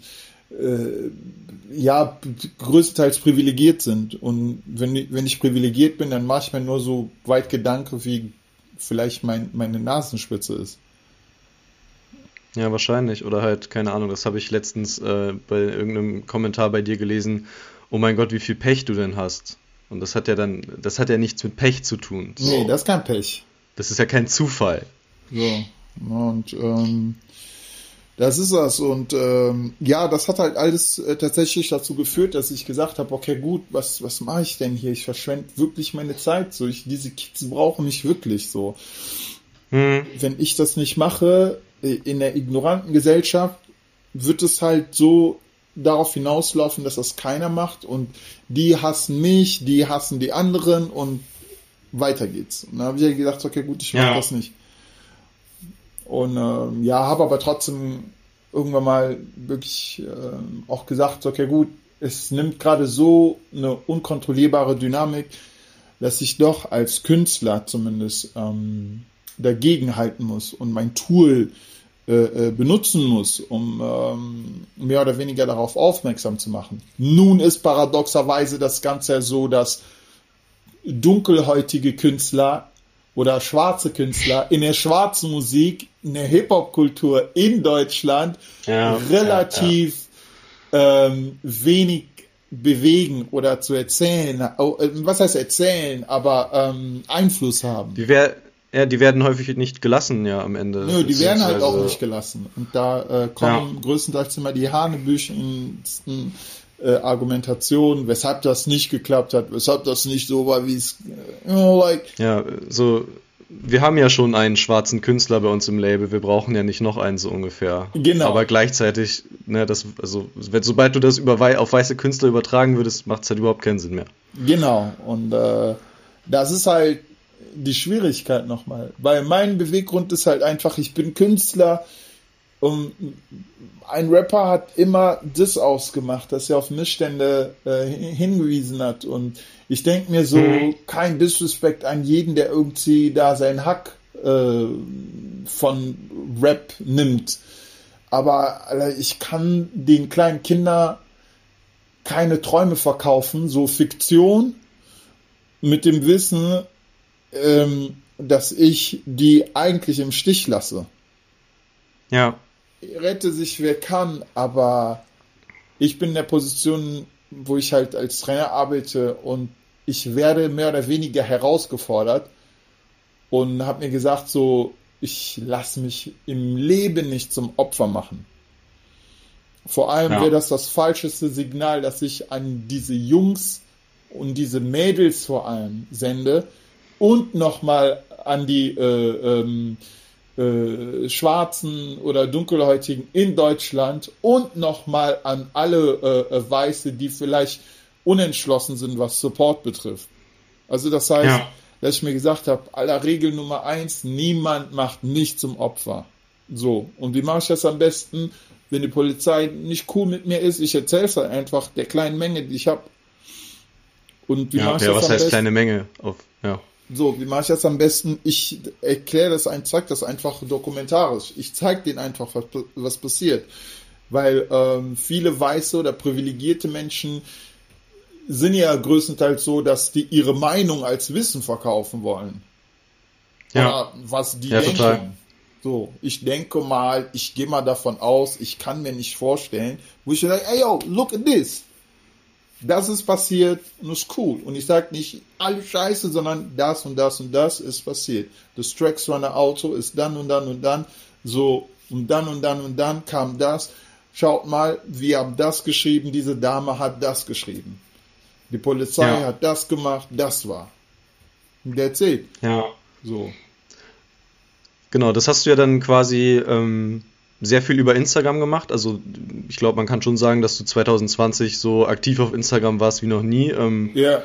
[0.51, 1.09] äh,
[1.71, 2.19] ja,
[2.59, 4.21] größtenteils privilegiert sind.
[4.21, 8.31] Und wenn, wenn ich privilegiert bin, dann mache ich mir nur so weit Gedanken, wie
[8.77, 10.77] vielleicht mein, meine Nasenspitze ist.
[12.55, 13.25] Ja, wahrscheinlich.
[13.25, 17.47] Oder halt, keine Ahnung, das habe ich letztens äh, bei irgendeinem Kommentar bei dir gelesen.
[17.89, 19.57] Oh mein Gott, wie viel Pech du denn hast.
[19.89, 22.33] Und das hat ja dann, das hat ja nichts mit Pech zu tun.
[22.37, 22.49] So.
[22.49, 23.43] Nee, das ist kein Pech.
[23.75, 24.85] Das ist ja kein Zufall.
[25.31, 25.65] So.
[26.09, 27.15] Und ähm,
[28.17, 28.79] das ist das.
[28.79, 33.13] Und ähm, ja, das hat halt alles äh, tatsächlich dazu geführt, dass ich gesagt habe,
[33.13, 34.91] okay, gut, was, was mache ich denn hier?
[34.91, 36.53] Ich verschwende wirklich meine Zeit.
[36.53, 38.75] So, ich, diese Kids brauchen mich wirklich so.
[39.71, 40.05] Hm.
[40.19, 43.59] Wenn ich das nicht mache, äh, in der ignoranten Gesellschaft,
[44.13, 45.39] wird es halt so
[45.75, 48.07] darauf hinauslaufen, dass das keiner macht und
[48.47, 51.21] die hassen mich, die hassen die anderen und
[51.99, 52.65] weiter geht's.
[52.65, 54.15] Und dann habe ich ja gedacht, okay, gut, ich mache ja.
[54.15, 54.53] das nicht.
[56.05, 58.05] Und ähm, ja, habe aber trotzdem
[58.53, 61.67] irgendwann mal wirklich äh, auch gesagt, okay, gut,
[61.99, 65.29] es nimmt gerade so eine unkontrollierbare Dynamik,
[65.99, 69.03] dass ich doch als Künstler zumindest ähm,
[69.37, 71.51] dagegen halten muss und mein Tool
[72.07, 76.81] äh, äh, benutzen muss, um ähm, mehr oder weniger darauf aufmerksam zu machen.
[76.99, 79.81] Nun ist paradoxerweise das Ganze so, dass
[80.85, 82.71] dunkelhäutige Künstler
[83.15, 89.99] oder schwarze Künstler in der schwarzen Musik, in der Hip-Hop-Kultur in Deutschland ja, relativ ja,
[89.99, 90.05] ja.
[91.05, 92.03] Ähm, wenig
[92.51, 97.93] bewegen oder zu erzählen, äh, was heißt erzählen, aber ähm, Einfluss haben.
[97.95, 98.35] Die, wär,
[98.73, 100.85] ja, die werden häufig nicht gelassen, ja, am Ende.
[100.85, 102.47] Nö, die werden halt auch nicht gelassen.
[102.55, 106.33] Und da äh, kommen größtenteils immer die hanebüchensten
[106.83, 110.97] äh, Argumentationen, weshalb das nicht geklappt hat, weshalb das nicht so war, wie es,
[111.47, 112.17] you know, like.
[112.17, 113.07] Ja, so,
[113.49, 116.81] wir haben ja schon einen schwarzen Künstler bei uns im Label, wir brauchen ja nicht
[116.81, 117.87] noch einen so ungefähr.
[117.93, 118.25] Genau.
[118.25, 123.07] Aber gleichzeitig, ne, das, also, wenn, sobald du das über, auf weiße Künstler übertragen würdest,
[123.07, 124.05] macht es halt überhaupt keinen Sinn mehr.
[124.45, 125.75] Genau, und äh,
[126.25, 126.99] das ist halt
[127.53, 128.91] die Schwierigkeit nochmal.
[128.97, 131.85] Weil mein Beweggrund ist halt einfach, ich bin Künstler
[132.65, 132.93] und
[133.87, 139.05] ein Rapper hat immer das ausgemacht, dass er auf Missstände äh, hingewiesen hat.
[139.05, 140.73] Und ich denke mir so, mhm.
[140.87, 144.65] kein Disrespect an jeden, der irgendwie da seinen Hack äh,
[145.45, 147.37] von Rap nimmt.
[148.09, 150.97] Aber Alter, ich kann den kleinen Kindern
[152.03, 154.55] keine Träume verkaufen, so Fiktion
[155.61, 156.63] mit dem Wissen,
[157.31, 160.87] ähm, dass ich die eigentlich im Stich lasse.
[162.09, 162.39] Ja.
[162.95, 165.03] Rette sich wer kann, aber
[165.79, 169.49] ich bin in der Position, wo ich halt als Trainer arbeite und
[169.85, 172.29] ich werde mehr oder weniger herausgefordert
[173.29, 178.25] und habe mir gesagt, so, ich lasse mich im Leben nicht zum Opfer machen.
[179.65, 180.21] Vor allem ja.
[180.21, 183.61] wäre das das falscheste Signal, dass ich an diese Jungs
[184.09, 186.47] und diese Mädels vor allem sende,
[186.97, 189.77] und nochmal an die äh, ähm,
[190.37, 197.61] äh, Schwarzen oder Dunkelhäutigen in Deutschland und nochmal an alle äh, Weiße, die vielleicht
[198.03, 200.07] unentschlossen sind, was Support betrifft.
[200.67, 201.47] Also das heißt, ja.
[201.81, 206.05] dass ich mir gesagt habe, aller Regel Nummer eins, niemand macht mich zum Opfer.
[206.53, 208.31] So, und wie mache ich das am besten?
[208.69, 212.17] Wenn die Polizei nicht cool mit mir ist, ich erzähle es halt einfach der kleinen
[212.17, 212.81] Menge, die ich habe.
[214.27, 215.29] Und wie ja, mache ich ja, das was heißt besten?
[215.29, 215.85] kleine Menge?
[216.01, 216.59] Auf, ja.
[216.93, 218.19] So, wie mache ich das am besten?
[218.23, 221.33] Ich erkläre das ein, zeige das einfach dokumentarisch.
[221.35, 222.45] Ich zeige denen einfach, was,
[222.75, 223.45] was passiert.
[224.09, 227.23] Weil ähm, viele weiße oder privilegierte Menschen
[228.27, 232.41] sind ja größtenteils so, dass die ihre Meinung als Wissen verkaufen wollen.
[233.53, 233.67] Ja.
[233.67, 234.77] Oder was die ja, denken.
[234.77, 235.11] Total.
[235.63, 240.11] So, ich denke mal, ich gehe mal davon aus, ich kann mir nicht vorstellen, wo
[240.11, 241.63] ich sage, ey yo, look at this
[242.61, 244.39] das ist passiert und ist cool.
[244.43, 248.29] Und ich sage nicht alles scheiße, sondern das und das und das ist passiert.
[248.55, 250.85] Das Tracks von der Auto ist dann und dann und dann
[251.23, 253.71] so und dann und dann und dann kam das.
[254.13, 257.81] Schaut mal, wir haben das geschrieben, diese Dame hat das geschrieben.
[258.49, 259.27] Die Polizei ja.
[259.27, 260.71] hat das gemacht, das war.
[261.65, 262.27] That's it.
[262.41, 262.63] Ja.
[263.03, 263.31] So.
[264.91, 267.03] Genau, das hast du ja dann quasi ähm,
[267.41, 268.71] sehr viel über Instagram gemacht.
[268.71, 269.01] Also
[269.49, 273.07] ich glaube, man kann schon sagen, dass du 2020 so aktiv auf Instagram warst wie
[273.07, 273.49] noch nie.
[273.49, 274.23] Ähm, ja.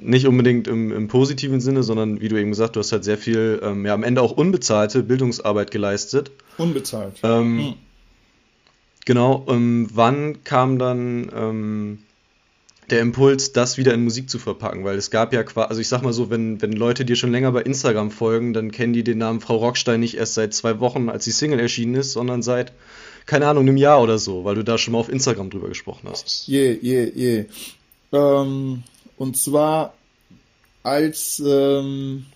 [0.00, 3.18] Nicht unbedingt im, im, positiven Sinne, sondern wie du eben gesagt, du hast halt sehr
[3.18, 6.30] viel, ähm, ja, am Ende auch unbezahlte Bildungsarbeit geleistet.
[6.56, 7.14] Unbezahlt.
[7.22, 7.74] Ähm, hm.
[9.04, 9.44] Genau.
[9.48, 11.98] Ähm, wann kam dann ähm,
[12.90, 15.88] der Impuls, das wieder in Musik zu verpacken, weil es gab ja quasi, also ich
[15.88, 19.02] sag mal so, wenn, wenn Leute dir schon länger bei Instagram folgen, dann kennen die
[19.02, 22.42] den Namen Frau Rockstein nicht erst seit zwei Wochen, als die Single erschienen ist, sondern
[22.42, 22.72] seit,
[23.26, 26.08] keine Ahnung, einem Jahr oder so, weil du da schon mal auf Instagram drüber gesprochen
[26.08, 26.48] hast.
[26.48, 27.44] Yeah, yeah, yeah.
[28.12, 28.84] Ähm,
[29.16, 29.94] und zwar,
[30.84, 32.26] als ähm,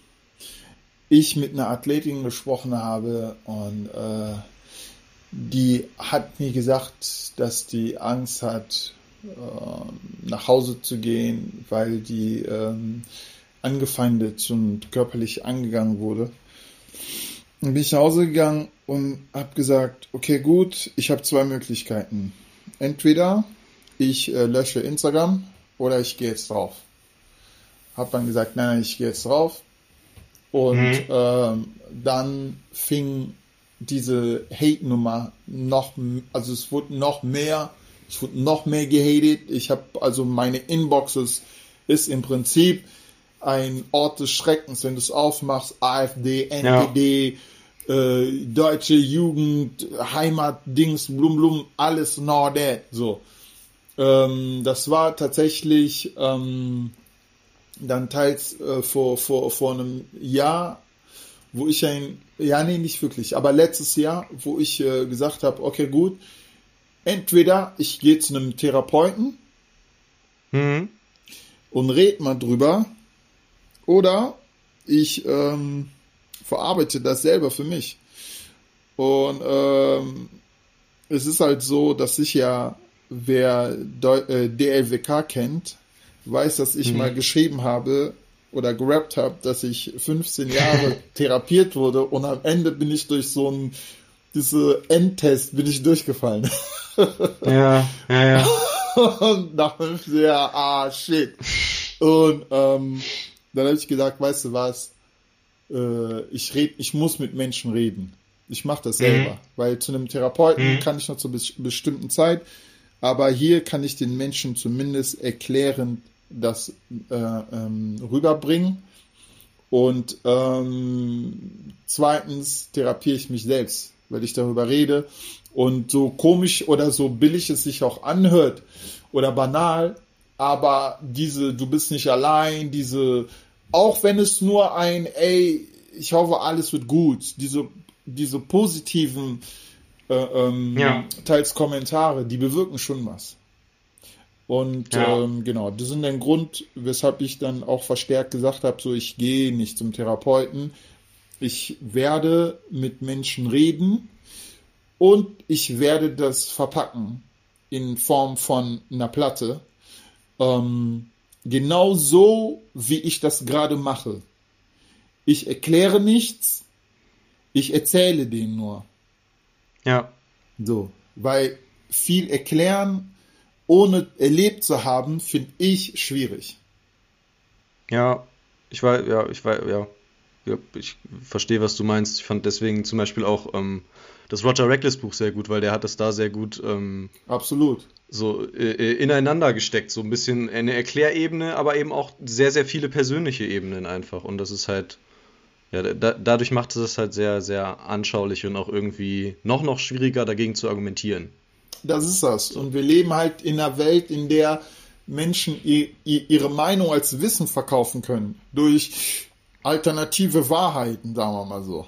[1.09, 4.35] ich mit einer Athletin gesprochen habe und äh,
[5.33, 12.43] die hat mir gesagt, dass die Angst hat, äh, nach Hause zu gehen, weil die
[12.43, 13.03] ähm,
[13.63, 16.31] angefeindet und körperlich angegangen wurde.
[17.61, 22.33] Dann bin ich nach Hause gegangen und habe gesagt, okay gut, ich habe zwei Möglichkeiten.
[22.79, 23.45] Entweder
[23.99, 25.45] ich äh, lösche Instagram
[25.77, 26.75] oder ich gehe jetzt drauf.
[27.97, 29.61] Hab dann gesagt, nein, nein ich gehe jetzt drauf.
[30.53, 31.05] Und mhm.
[31.11, 31.69] ähm,
[32.03, 33.35] dann fing
[33.79, 35.95] diese Hate-Nummer noch,
[36.33, 37.71] also es wurde noch mehr
[38.11, 39.49] ich wurde noch mehr gehatet.
[39.49, 41.43] Ich habe also meine Inboxes
[41.87, 42.85] ist im Prinzip
[43.41, 47.39] ein Ort des Schreckens, wenn du es aufmachst, AfD, NPD,
[47.87, 47.95] ja.
[47.95, 53.21] äh, deutsche Jugend, Heimatdings, Blum Blum, alles Norde, so.
[53.97, 56.91] Ähm, das war tatsächlich ähm,
[57.79, 60.83] dann teils äh, vor, vor, vor einem Jahr,
[61.53, 65.63] wo ich ein, ja nee, nicht wirklich, aber letztes Jahr, wo ich äh, gesagt habe,
[65.63, 66.19] okay gut,
[67.05, 69.39] entweder ich gehe zu einem Therapeuten
[70.53, 70.89] mhm.
[71.71, 72.87] und red mal drüber,
[73.87, 74.39] oder
[74.87, 75.89] ich ähm,
[76.45, 77.99] verarbeite das selber für mich.
[78.97, 80.29] Und ähm,
[81.09, 82.77] es ist halt so, dass ich ja,
[83.09, 83.77] wer
[84.29, 85.77] äh, DLWK kennt,
[86.25, 86.99] weiß, dass ich mhm.
[86.99, 88.15] mal geschrieben habe
[88.53, 93.29] oder gerappt habe, dass ich 15 Jahre therapiert wurde und am Ende bin ich durch
[93.31, 93.75] so einen
[94.35, 96.49] diese Endtest bin ich durchgefallen.
[97.45, 98.47] ja, ja, ja.
[98.97, 101.35] Und nach 15 Jahren, ah, shit.
[102.01, 103.03] Und ähm,
[103.53, 104.93] dann habe ich gesagt, weißt du was,
[105.71, 108.13] äh, ich red, ich muss mit Menschen reden.
[108.49, 109.39] Ich mache das selber, mhm.
[109.57, 110.81] weil zu einem Therapeuten mhm.
[110.81, 112.43] kann ich noch zur bestimmten Zeit,
[113.01, 116.73] aber hier kann ich den Menschen zumindest erklären, das
[117.11, 118.83] äh, ähm, rüberbringen.
[119.71, 125.07] Und ähm, zweitens therapiere ich mich selbst, weil ich darüber rede.
[125.55, 128.63] Und so komisch oder so billig es sich auch anhört
[129.13, 129.97] oder banal,
[130.37, 133.27] aber diese, du bist nicht allein, diese,
[133.73, 135.67] auch wenn es nur ein, ey,
[135.99, 137.67] ich hoffe, alles wird gut, diese,
[138.07, 139.43] diese positiven
[140.09, 141.05] äh, ähm, ja.
[141.25, 143.37] teils Kommentare, die bewirken schon was.
[144.47, 145.19] Und ja.
[145.19, 149.17] ähm, genau, das ist der Grund, weshalb ich dann auch verstärkt gesagt habe, so ich
[149.17, 150.73] gehe nicht zum Therapeuten.
[151.41, 154.09] Ich werde mit Menschen reden
[154.99, 157.23] und ich werde das verpacken
[157.71, 159.61] in Form von einer Platte.
[160.39, 161.11] Ähm,
[161.45, 164.21] genau so, wie ich das gerade mache.
[165.25, 166.65] Ich erkläre nichts,
[167.53, 168.85] ich erzähle denen nur.
[169.85, 170.13] Ja.
[170.63, 173.15] So, weil viel erklären
[173.67, 176.59] ohne erlebt zu haben, finde ich schwierig.
[177.89, 178.27] Ja,
[178.69, 179.87] ich war, ja, ich war, ja,
[180.75, 182.21] ich verstehe, was du meinst.
[182.21, 183.83] Ich fand deswegen zum Beispiel auch ähm,
[184.29, 187.87] das Roger Reckless Buch sehr gut, weil der hat das da sehr gut ähm, absolut
[188.09, 192.65] so äh, äh, ineinander gesteckt, so ein bisschen eine Erklärebene, aber eben auch sehr sehr
[192.65, 194.99] viele persönliche Ebenen einfach und das ist halt
[195.73, 200.25] ja, da, dadurch macht es halt sehr sehr anschaulich und auch irgendwie noch noch schwieriger
[200.25, 201.31] dagegen zu argumentieren.
[201.83, 202.53] Das ist das.
[202.53, 204.61] Und wir leben halt in einer Welt, in der
[205.07, 205.61] Menschen
[206.05, 208.41] ihre Meinung als Wissen verkaufen können.
[208.53, 209.30] Durch
[209.63, 211.87] alternative Wahrheiten, sagen wir mal so.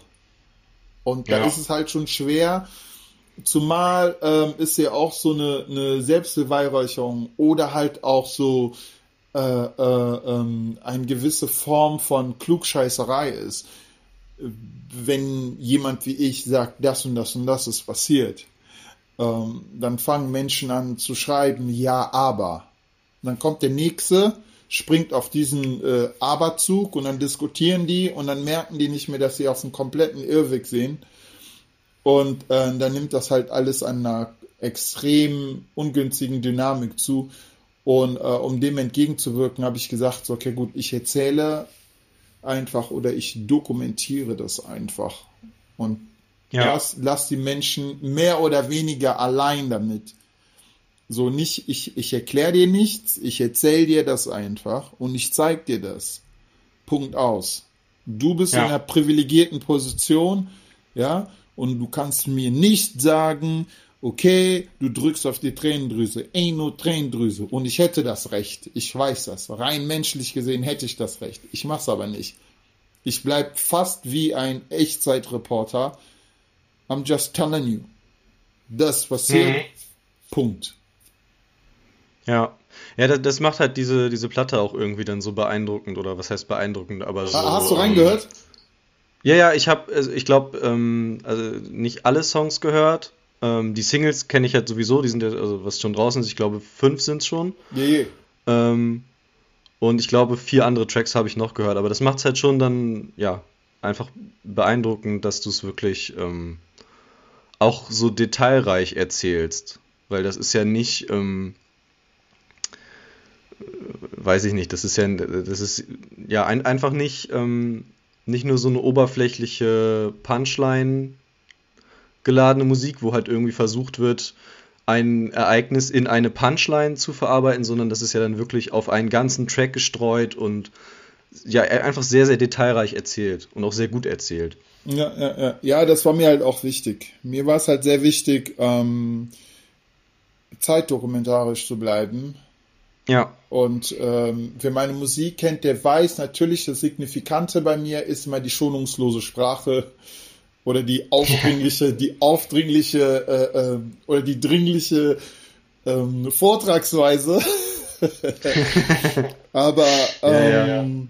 [1.04, 1.46] Und da ja.
[1.46, 2.68] ist es halt schon schwer,
[3.44, 8.72] zumal ähm, ist ja auch so eine, eine Selbstbeweihräucherung oder halt auch so
[9.34, 13.66] äh, äh, ähm, eine gewisse Form von Klugscheißerei ist.
[14.38, 18.44] Wenn jemand wie ich sagt, das und das und das ist passiert,
[19.18, 22.64] ähm, dann fangen Menschen an zu schreiben, ja, aber.
[23.22, 24.36] dann kommt der nächste,
[24.72, 29.18] springt auf diesen äh, Aberzug und dann diskutieren die und dann merken die nicht mehr,
[29.18, 30.96] dass sie auf einen kompletten Irrweg sehen.
[32.02, 37.30] Und äh, dann nimmt das halt alles an einer extrem ungünstigen Dynamik zu.
[37.84, 41.68] Und äh, um dem entgegenzuwirken, habe ich gesagt, so, okay, gut, ich erzähle
[42.40, 45.26] einfach oder ich dokumentiere das einfach.
[45.76, 46.00] Und
[46.50, 46.64] ja.
[46.64, 50.14] Lass, lass die Menschen mehr oder weniger allein damit.
[51.08, 55.62] So nicht, ich, ich erkläre dir nichts, ich erzähle dir das einfach und ich zeige
[55.62, 56.22] dir das.
[56.86, 57.66] Punkt aus.
[58.06, 58.60] Du bist ja.
[58.60, 60.48] in einer privilegierten Position,
[60.94, 63.66] ja, und du kannst mir nicht sagen,
[64.00, 67.44] okay, du drückst auf die Tränendrüse, ey, nur Tränendrüse.
[67.44, 68.70] Und ich hätte das Recht.
[68.74, 69.48] Ich weiß das.
[69.48, 71.40] Rein menschlich gesehen hätte ich das Recht.
[71.52, 72.36] Ich mach's aber nicht.
[73.04, 75.98] Ich bleib fast wie ein Echtzeitreporter,
[76.88, 77.80] I'm just telling you.
[78.68, 79.56] Das passiert.
[79.56, 79.62] Mhm.
[80.30, 80.74] Punkt.
[82.26, 82.56] Ja.
[82.96, 86.30] Ja, das, das, macht halt diese, diese Platte auch irgendwie dann so beeindruckend, oder was
[86.30, 87.38] heißt beeindruckend, aber so.
[87.38, 88.24] Hast du reingehört?
[88.24, 88.28] Ähm,
[89.24, 93.12] ja, ja, ich habe, also ich glaube, ähm, also nicht alle Songs gehört.
[93.40, 96.28] Ähm, die Singles kenne ich halt sowieso, die sind ja, also was schon draußen ist,
[96.28, 97.54] ich glaube, fünf sind es schon.
[97.74, 98.06] Yeah, yeah.
[98.46, 99.04] ähm,
[99.78, 102.38] und ich glaube, vier andere Tracks habe ich noch gehört, aber das macht es halt
[102.38, 103.42] schon dann, ja,
[103.80, 104.08] einfach
[104.44, 106.58] beeindruckend, dass du es wirklich ähm,
[107.58, 109.80] auch so detailreich erzählst.
[110.08, 111.54] Weil das ist ja nicht, ähm,
[114.16, 115.84] weiß ich nicht, das ist ja, das ist
[116.26, 117.84] ja ein, einfach nicht, ähm,
[118.26, 121.14] nicht nur so eine oberflächliche Punchline
[122.24, 124.34] geladene Musik, wo halt irgendwie versucht wird,
[124.86, 129.08] ein Ereignis in eine Punchline zu verarbeiten, sondern das ist ja dann wirklich auf einen
[129.08, 130.70] ganzen Track gestreut und
[131.44, 134.56] ja einfach sehr, sehr detailreich erzählt und auch sehr gut erzählt.
[134.84, 135.58] Ja, ja, ja.
[135.62, 137.12] ja, das war mir halt auch wichtig.
[137.22, 139.30] Mir war es halt sehr wichtig, ähm,
[140.58, 142.34] zeitdokumentarisch zu bleiben.
[143.08, 143.36] Ja.
[143.48, 148.40] Und ähm, wer meine Musik kennt, der weiß natürlich, das Signifikante bei mir ist immer
[148.40, 149.90] die schonungslose Sprache
[150.64, 155.18] oder die aufdringliche, die aufdringliche äh, äh, oder die dringliche
[155.84, 157.40] ähm, Vortragsweise.
[159.52, 159.86] Aber
[160.22, 161.08] ähm,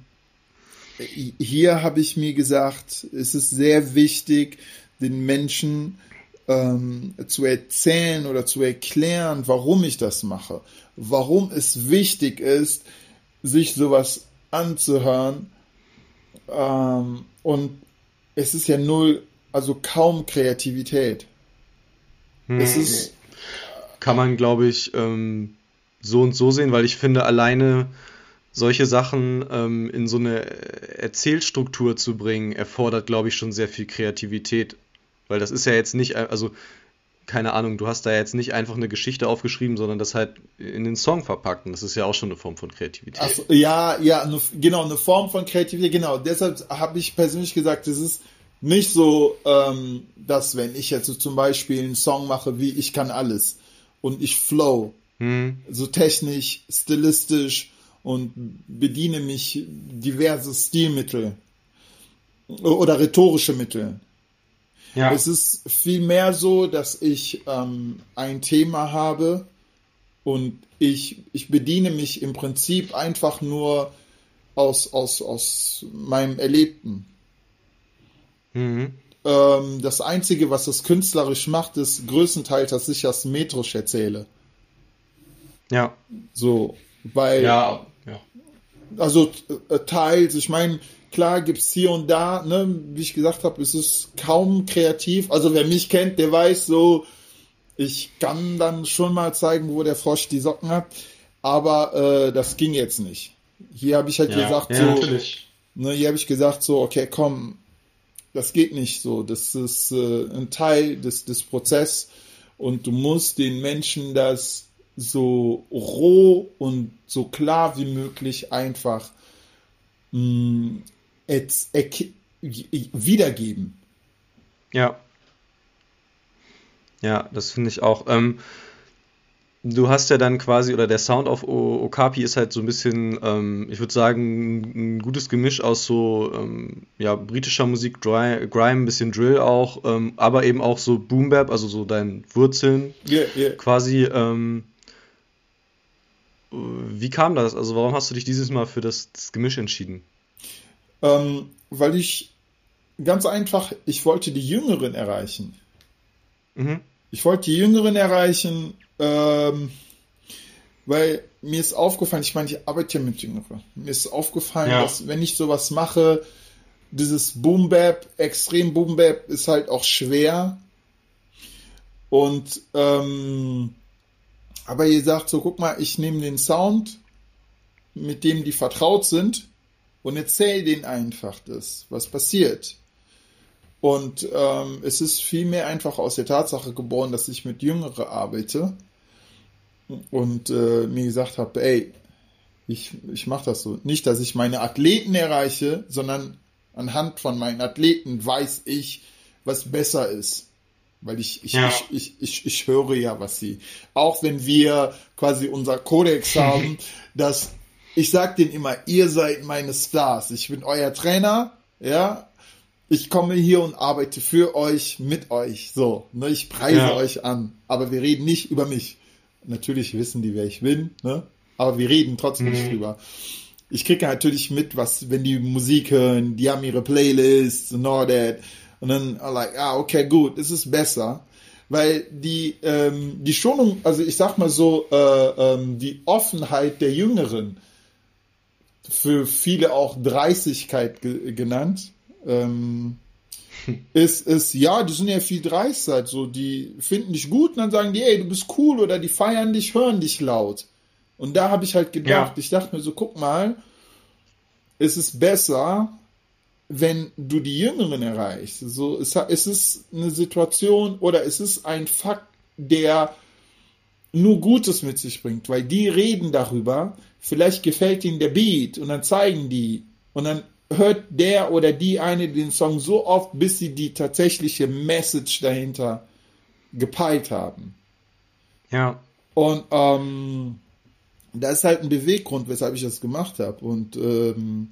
[0.98, 1.06] ja, ja.
[1.38, 4.58] hier habe ich mir gesagt, es ist sehr wichtig,
[5.00, 5.98] den Menschen
[6.48, 10.60] ähm, zu erzählen oder zu erklären, warum ich das mache,
[10.96, 12.84] warum es wichtig ist,
[13.42, 15.50] sich sowas anzuhören.
[16.48, 17.82] Ähm, und
[18.34, 21.26] es ist ja null, also kaum Kreativität.
[22.46, 22.60] Hm.
[22.60, 23.14] Es ist.
[24.00, 25.54] Kann man, glaube ich, ähm,
[26.00, 27.86] so und so sehen, weil ich finde, alleine
[28.50, 30.44] solche Sachen ähm, in so eine
[30.98, 34.76] Erzählstruktur zu bringen, erfordert, glaube ich, schon sehr viel Kreativität.
[35.32, 36.50] Weil das ist ja jetzt nicht, also
[37.26, 40.84] keine Ahnung, du hast da jetzt nicht einfach eine Geschichte aufgeschrieben, sondern das halt in
[40.84, 41.64] den Song verpackt.
[41.64, 43.34] Und das ist ja auch schon eine Form von Kreativität.
[43.34, 46.18] So, ja, ja, ne, genau, eine Form von Kreativität, genau.
[46.18, 48.20] Deshalb habe ich persönlich gesagt, es ist
[48.60, 52.92] nicht so, ähm, dass wenn ich jetzt so zum Beispiel einen Song mache wie Ich
[52.92, 53.58] kann alles
[54.02, 55.58] und ich flow, hm.
[55.70, 58.32] so technisch, stilistisch und
[58.66, 61.32] bediene mich diverse Stilmittel
[62.48, 64.00] oder rhetorische Mittel.
[64.94, 65.12] Ja.
[65.12, 69.46] Es ist vielmehr so, dass ich ähm, ein Thema habe
[70.24, 73.92] und ich, ich bediene mich im Prinzip einfach nur
[74.54, 77.06] aus, aus, aus meinem Erlebten.
[78.52, 78.94] Mhm.
[79.24, 84.26] Ähm, das Einzige, was das künstlerisch macht, ist größtenteils, dass ich das metrisch erzähle.
[85.70, 85.94] Ja.
[86.34, 87.42] So, weil.
[87.42, 88.20] Ja, ja.
[88.98, 89.32] Also
[89.68, 90.80] äh, teils, ich meine,
[91.12, 95.30] Klar gibt's hier und da, ne, wie ich gesagt habe, es ist kaum kreativ.
[95.30, 97.06] Also wer mich kennt, der weiß so,
[97.76, 100.86] ich kann dann schon mal zeigen, wo der Frosch die Socken hat.
[101.42, 103.34] Aber äh, das ging jetzt nicht.
[103.74, 105.48] Hier habe ich halt ja, gesagt, ja, so, natürlich.
[105.74, 107.58] ne, hier habe ich gesagt, so, okay, komm,
[108.32, 109.22] das geht nicht so.
[109.22, 112.08] Das ist äh, ein Teil des, des Prozesses
[112.58, 119.10] und du musst den Menschen das so roh und so klar wie möglich einfach
[120.12, 120.82] mh, mm,
[122.40, 123.74] wiedergeben.
[124.72, 124.98] Ja.
[127.00, 128.06] Ja, das finde ich auch.
[128.08, 128.38] Ähm,
[129.64, 132.66] du hast ja dann quasi, oder der Sound auf o Okapi ist halt so ein
[132.66, 138.40] bisschen, ähm, ich würde sagen, ein gutes Gemisch aus so ähm, ja, britischer Musik, Grime,
[138.50, 142.94] ein bisschen Drill auch, ähm, aber eben auch so Boom Bap, also so dein Wurzeln
[143.08, 143.50] yeah, yeah.
[143.50, 144.04] quasi.
[144.04, 144.64] Ähm,
[146.50, 147.54] wie kam das?
[147.54, 150.02] Also warum hast du dich dieses Mal für das, das Gemisch entschieden?
[151.02, 152.32] Ähm, weil ich
[153.02, 155.54] ganz einfach, ich wollte die Jüngeren erreichen.
[156.54, 156.80] Mhm.
[157.10, 159.70] Ich wollte die Jüngeren erreichen, ähm,
[160.86, 163.62] weil mir ist aufgefallen, ich meine, ich arbeite ja mit Jüngeren.
[163.74, 164.82] Mir ist aufgefallen, ja.
[164.82, 166.24] dass wenn ich sowas mache,
[166.90, 170.58] dieses Boom Bap, extrem Boom Bap ist halt auch schwer.
[172.10, 173.74] Und ähm,
[174.66, 176.98] aber ihr sagt so, guck mal, ich nehme den Sound,
[177.94, 179.48] mit dem die vertraut sind,
[180.02, 182.76] und erzähl denen einfach das, was passiert.
[183.80, 188.76] Und ähm, es ist vielmehr einfach aus der Tatsache geboren, dass ich mit Jüngeren arbeite
[190.10, 191.92] und äh, mir gesagt habe, ey,
[192.68, 193.80] ich, ich mache das so.
[193.82, 196.38] Nicht, dass ich meine Athleten erreiche, sondern
[196.74, 199.02] anhand von meinen Athleten weiß ich,
[199.44, 200.48] was besser ist.
[201.00, 201.68] Weil ich, ich, ja.
[201.68, 203.58] ich, ich, ich, ich höre ja, was sie.
[203.92, 206.78] Auch wenn wir quasi unser Kodex haben,
[207.14, 207.50] dass
[207.94, 210.30] ich sag denen immer, ihr seid meine Stars.
[210.30, 212.28] Ich bin euer Trainer, ja.
[212.88, 215.72] Ich komme hier und arbeite für euch, mit euch.
[215.74, 216.94] So, ne, ich preise ja.
[216.94, 217.52] euch an.
[217.66, 218.98] Aber wir reden nicht über mich.
[219.44, 221.22] Natürlich wissen die, wer ich bin, ne?
[221.56, 222.52] Aber wir reden trotzdem mhm.
[222.52, 222.98] nicht drüber.
[223.70, 228.06] Ich kriege natürlich mit, was, wenn die Musik hören, die haben ihre Playlists und all
[228.06, 228.38] that.
[228.80, 231.24] Und dann, like, ah, okay, gut, es ist besser
[231.72, 236.92] weil die ähm, die Schonung, also ich sag mal so, äh, ähm, die Offenheit der
[236.92, 237.56] Jüngeren
[238.88, 241.92] für viele auch Dreistigkeit ge genannt.
[242.26, 242.98] Ähm,
[243.92, 247.70] ist, ist, ja, die sind ja viel Dreistheit, so, die finden dich gut und dann
[247.70, 250.66] sagen die, ey, du bist cool oder die feiern dich, hören dich laut.
[251.16, 252.38] Und da habe ich halt gedacht, ja.
[252.38, 253.56] ich dachte mir so, guck mal,
[254.78, 255.92] es ist besser,
[256.68, 258.60] wenn du die Jüngeren erreichst.
[258.60, 262.26] So, es, es ist eine Situation oder es ist ein Fakt,
[262.56, 263.14] der
[264.12, 268.88] nur Gutes mit sich bringt, weil die reden darüber, vielleicht gefällt ihnen der Beat und
[268.88, 273.58] dann zeigen die Und dann hört der oder die eine den Song so oft, bis
[273.58, 276.06] sie die tatsächliche Message dahinter
[276.72, 277.74] gepeilt haben.
[278.70, 279.00] Ja.
[279.34, 280.58] Und ähm,
[281.32, 283.64] das ist halt ein Beweggrund, weshalb ich das gemacht habe.
[283.64, 284.70] Und ähm,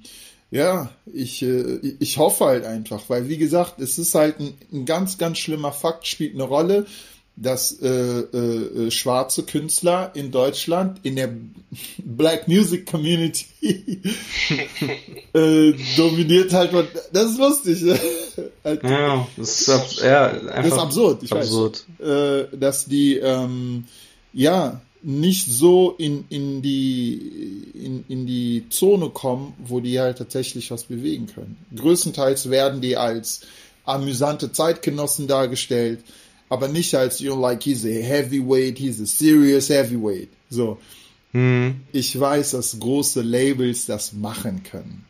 [0.51, 4.85] ja, ich, äh, ich hoffe halt einfach, weil wie gesagt, es ist halt ein, ein
[4.85, 6.85] ganz, ganz schlimmer Fakt, spielt eine Rolle
[7.35, 11.29] dass äh, äh, äh, schwarze Künstler in Deutschland in der
[11.97, 13.45] Black Music Community
[15.33, 16.71] äh, dominiert halt.
[17.13, 17.81] Das ist lustig.
[17.81, 17.99] Ne?
[18.63, 21.23] halt, ja, das ist, abs ja, das ist absurd.
[21.23, 21.85] Ich absurd.
[21.97, 23.85] weiß, äh, dass die ähm,
[24.33, 30.69] ja nicht so in, in die in, in die Zone kommen, wo die halt tatsächlich
[30.69, 31.57] was bewegen können.
[31.75, 33.41] Größtenteils werden die als
[33.83, 36.01] amüsante Zeitgenossen dargestellt
[36.51, 40.27] aber nicht als, you know, like he's a heavyweight, he's a serious heavyweight.
[40.49, 40.77] So.
[41.31, 41.79] Hm.
[41.93, 45.05] Ich weiß, dass große Labels das machen können.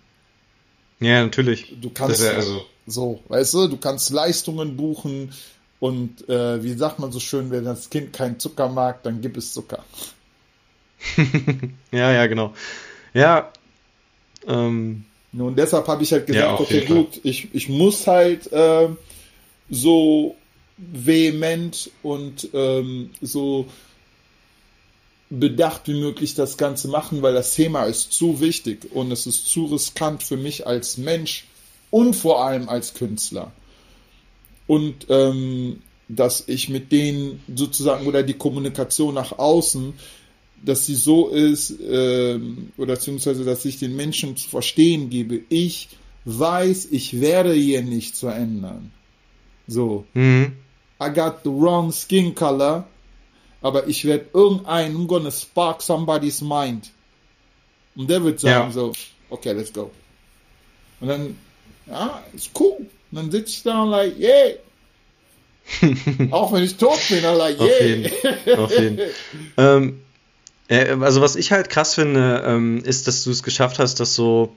[1.00, 1.76] Ja, natürlich.
[1.82, 5.34] Du kannst, ja also so, weißt du, du kannst Leistungen buchen
[5.80, 9.36] und äh, wie sagt man so schön, wenn das Kind kein Zucker mag, dann gibt
[9.36, 9.84] es Zucker.
[11.92, 12.54] ja, ja, genau.
[13.16, 13.52] Ja.
[14.46, 18.90] Ähm, Nun, deshalb habe ich halt gesagt, ja, okay, gut, ich, ich muss halt äh,
[19.72, 20.36] so
[20.92, 23.68] vehement und ähm, so
[25.30, 29.48] bedacht wie möglich das Ganze machen, weil das Thema ist zu wichtig und es ist
[29.48, 31.46] zu riskant für mich als Mensch
[31.90, 33.52] und vor allem als Künstler.
[34.68, 39.94] Und ähm, dass ich mit denen sozusagen oder die Kommunikation nach außen,
[40.64, 45.90] dass sie so ist, ähm, oder beziehungsweise dass ich den Menschen zu verstehen gebe, ich
[46.26, 48.92] weiß, ich werde hier nichts verändern.
[49.68, 50.06] So.
[50.14, 50.54] Mhm.
[51.02, 52.86] I got the wrong skin color,
[53.64, 56.92] aber ich werde irgendeinen, I'm gonna spark somebody's mind.
[57.96, 58.72] Und der wird sagen ja.
[58.72, 58.94] so,
[59.30, 59.90] okay, let's go.
[61.00, 61.38] Und dann,
[61.88, 62.78] ja, ist cool.
[62.78, 64.54] Und dann sitze ich da und like, yeah.
[66.32, 67.72] Auch wenn ich tot bin, dann like, yeah.
[67.72, 68.60] Auf jeden.
[68.60, 69.00] Auf jeden.
[69.58, 70.02] ähm,
[70.68, 74.14] äh, also was ich halt krass finde, ähm, ist, dass du es geschafft hast, dass
[74.14, 74.56] so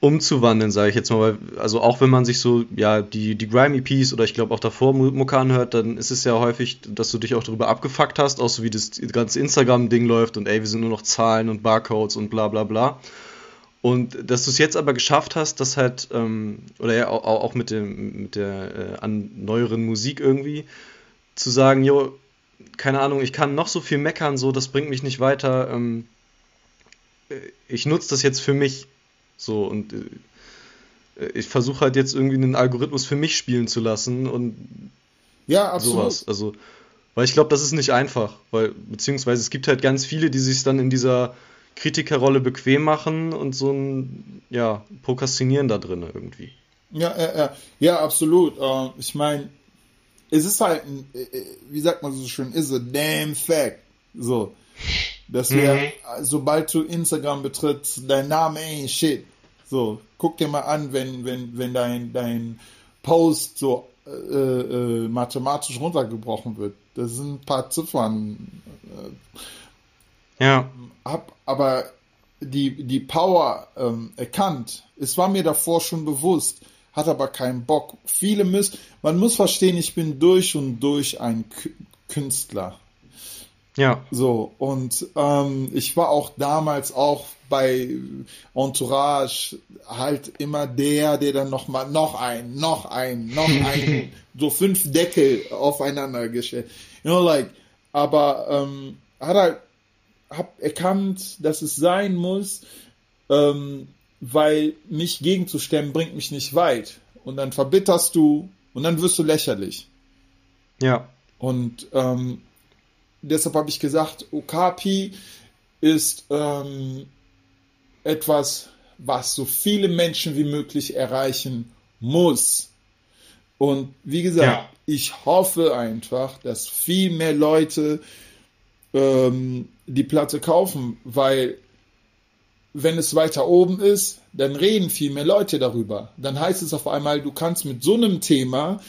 [0.00, 1.38] umzuwandeln, sage ich jetzt mal.
[1.50, 4.60] Weil, also auch wenn man sich so, ja, die, die Grime-EPs oder ich glaube auch
[4.60, 8.40] davor Mukan hört, dann ist es ja häufig, dass du dich auch darüber abgefuckt hast,
[8.40, 11.62] auch so wie das ganze Instagram-Ding läuft und ey, wir sind nur noch Zahlen und
[11.62, 13.00] Barcodes und bla bla bla.
[13.82, 17.54] Und dass du es jetzt aber geschafft hast, dass halt, ähm, oder ja auch, auch
[17.54, 20.64] mit, dem, mit der äh, an neueren Musik irgendwie,
[21.36, 22.18] zu sagen, jo,
[22.76, 25.70] keine Ahnung, ich kann noch so viel meckern, so, das bringt mich nicht weiter.
[25.70, 26.08] Ähm,
[27.28, 27.36] äh,
[27.68, 28.88] ich nutze das jetzt für mich
[29.36, 34.26] so, und äh, ich versuche halt jetzt irgendwie einen Algorithmus für mich spielen zu lassen
[34.26, 34.90] und
[35.46, 35.96] ja, absolut.
[35.96, 36.28] sowas.
[36.28, 36.54] Also,
[37.14, 40.38] weil ich glaube, das ist nicht einfach, weil, beziehungsweise es gibt halt ganz viele, die
[40.38, 41.34] sich dann in dieser
[41.76, 46.52] Kritikerrolle bequem machen und so ein, ja, prokrastinieren da drin irgendwie.
[46.90, 48.58] Ja, ja, ja, ja absolut.
[48.58, 49.48] Uh, ich meine,
[50.30, 53.78] es ist halt, ein, äh, äh, wie sagt man so schön, is a damn fact.
[54.18, 54.54] So.
[55.28, 56.24] Dass wir, mhm.
[56.24, 59.26] sobald du Instagram betrittst, dein Name ain't shit.
[59.68, 62.60] So, guck dir mal an, wenn, wenn, wenn dein, dein
[63.02, 66.74] Post so äh, äh, mathematisch runtergebrochen wird.
[66.94, 68.62] Das sind ein paar Ziffern.
[70.38, 70.70] Äh, ja.
[71.04, 71.84] Hab aber
[72.40, 74.84] die, die Power ähm, erkannt.
[74.96, 76.60] Es war mir davor schon bewusst,
[76.92, 77.96] hat aber keinen Bock.
[78.04, 81.44] Viele müssen, man muss verstehen, ich bin durch und durch ein
[82.08, 82.78] Künstler.
[83.76, 84.04] Ja.
[84.10, 87.88] So, und ähm, ich war auch damals auch bei
[88.54, 94.50] Entourage halt immer der, der dann noch mal noch ein, noch ein, noch ein, so
[94.50, 96.70] fünf Deckel aufeinander gestellt.
[97.04, 97.50] You know, like,
[97.92, 99.58] aber ähm, hat halt
[100.30, 102.62] hab erkannt, dass es sein muss,
[103.30, 103.88] ähm,
[104.20, 106.98] weil mich gegenzustemmen bringt mich nicht weit.
[107.24, 109.86] Und dann verbitterst du und dann wirst du lächerlich.
[110.80, 111.08] Ja.
[111.38, 112.42] Und ähm,
[113.28, 115.12] deshalb habe ich gesagt, Okapi
[115.80, 117.06] ist ähm,
[118.04, 118.68] etwas,
[118.98, 122.70] was so viele Menschen wie möglich erreichen muss.
[123.58, 124.68] Und wie gesagt, ja.
[124.86, 128.00] ich hoffe einfach, dass viel mehr Leute
[128.92, 131.58] ähm, die Platte kaufen, weil
[132.72, 136.12] wenn es weiter oben ist, dann reden viel mehr Leute darüber.
[136.18, 138.80] Dann heißt es auf einmal, du kannst mit so einem Thema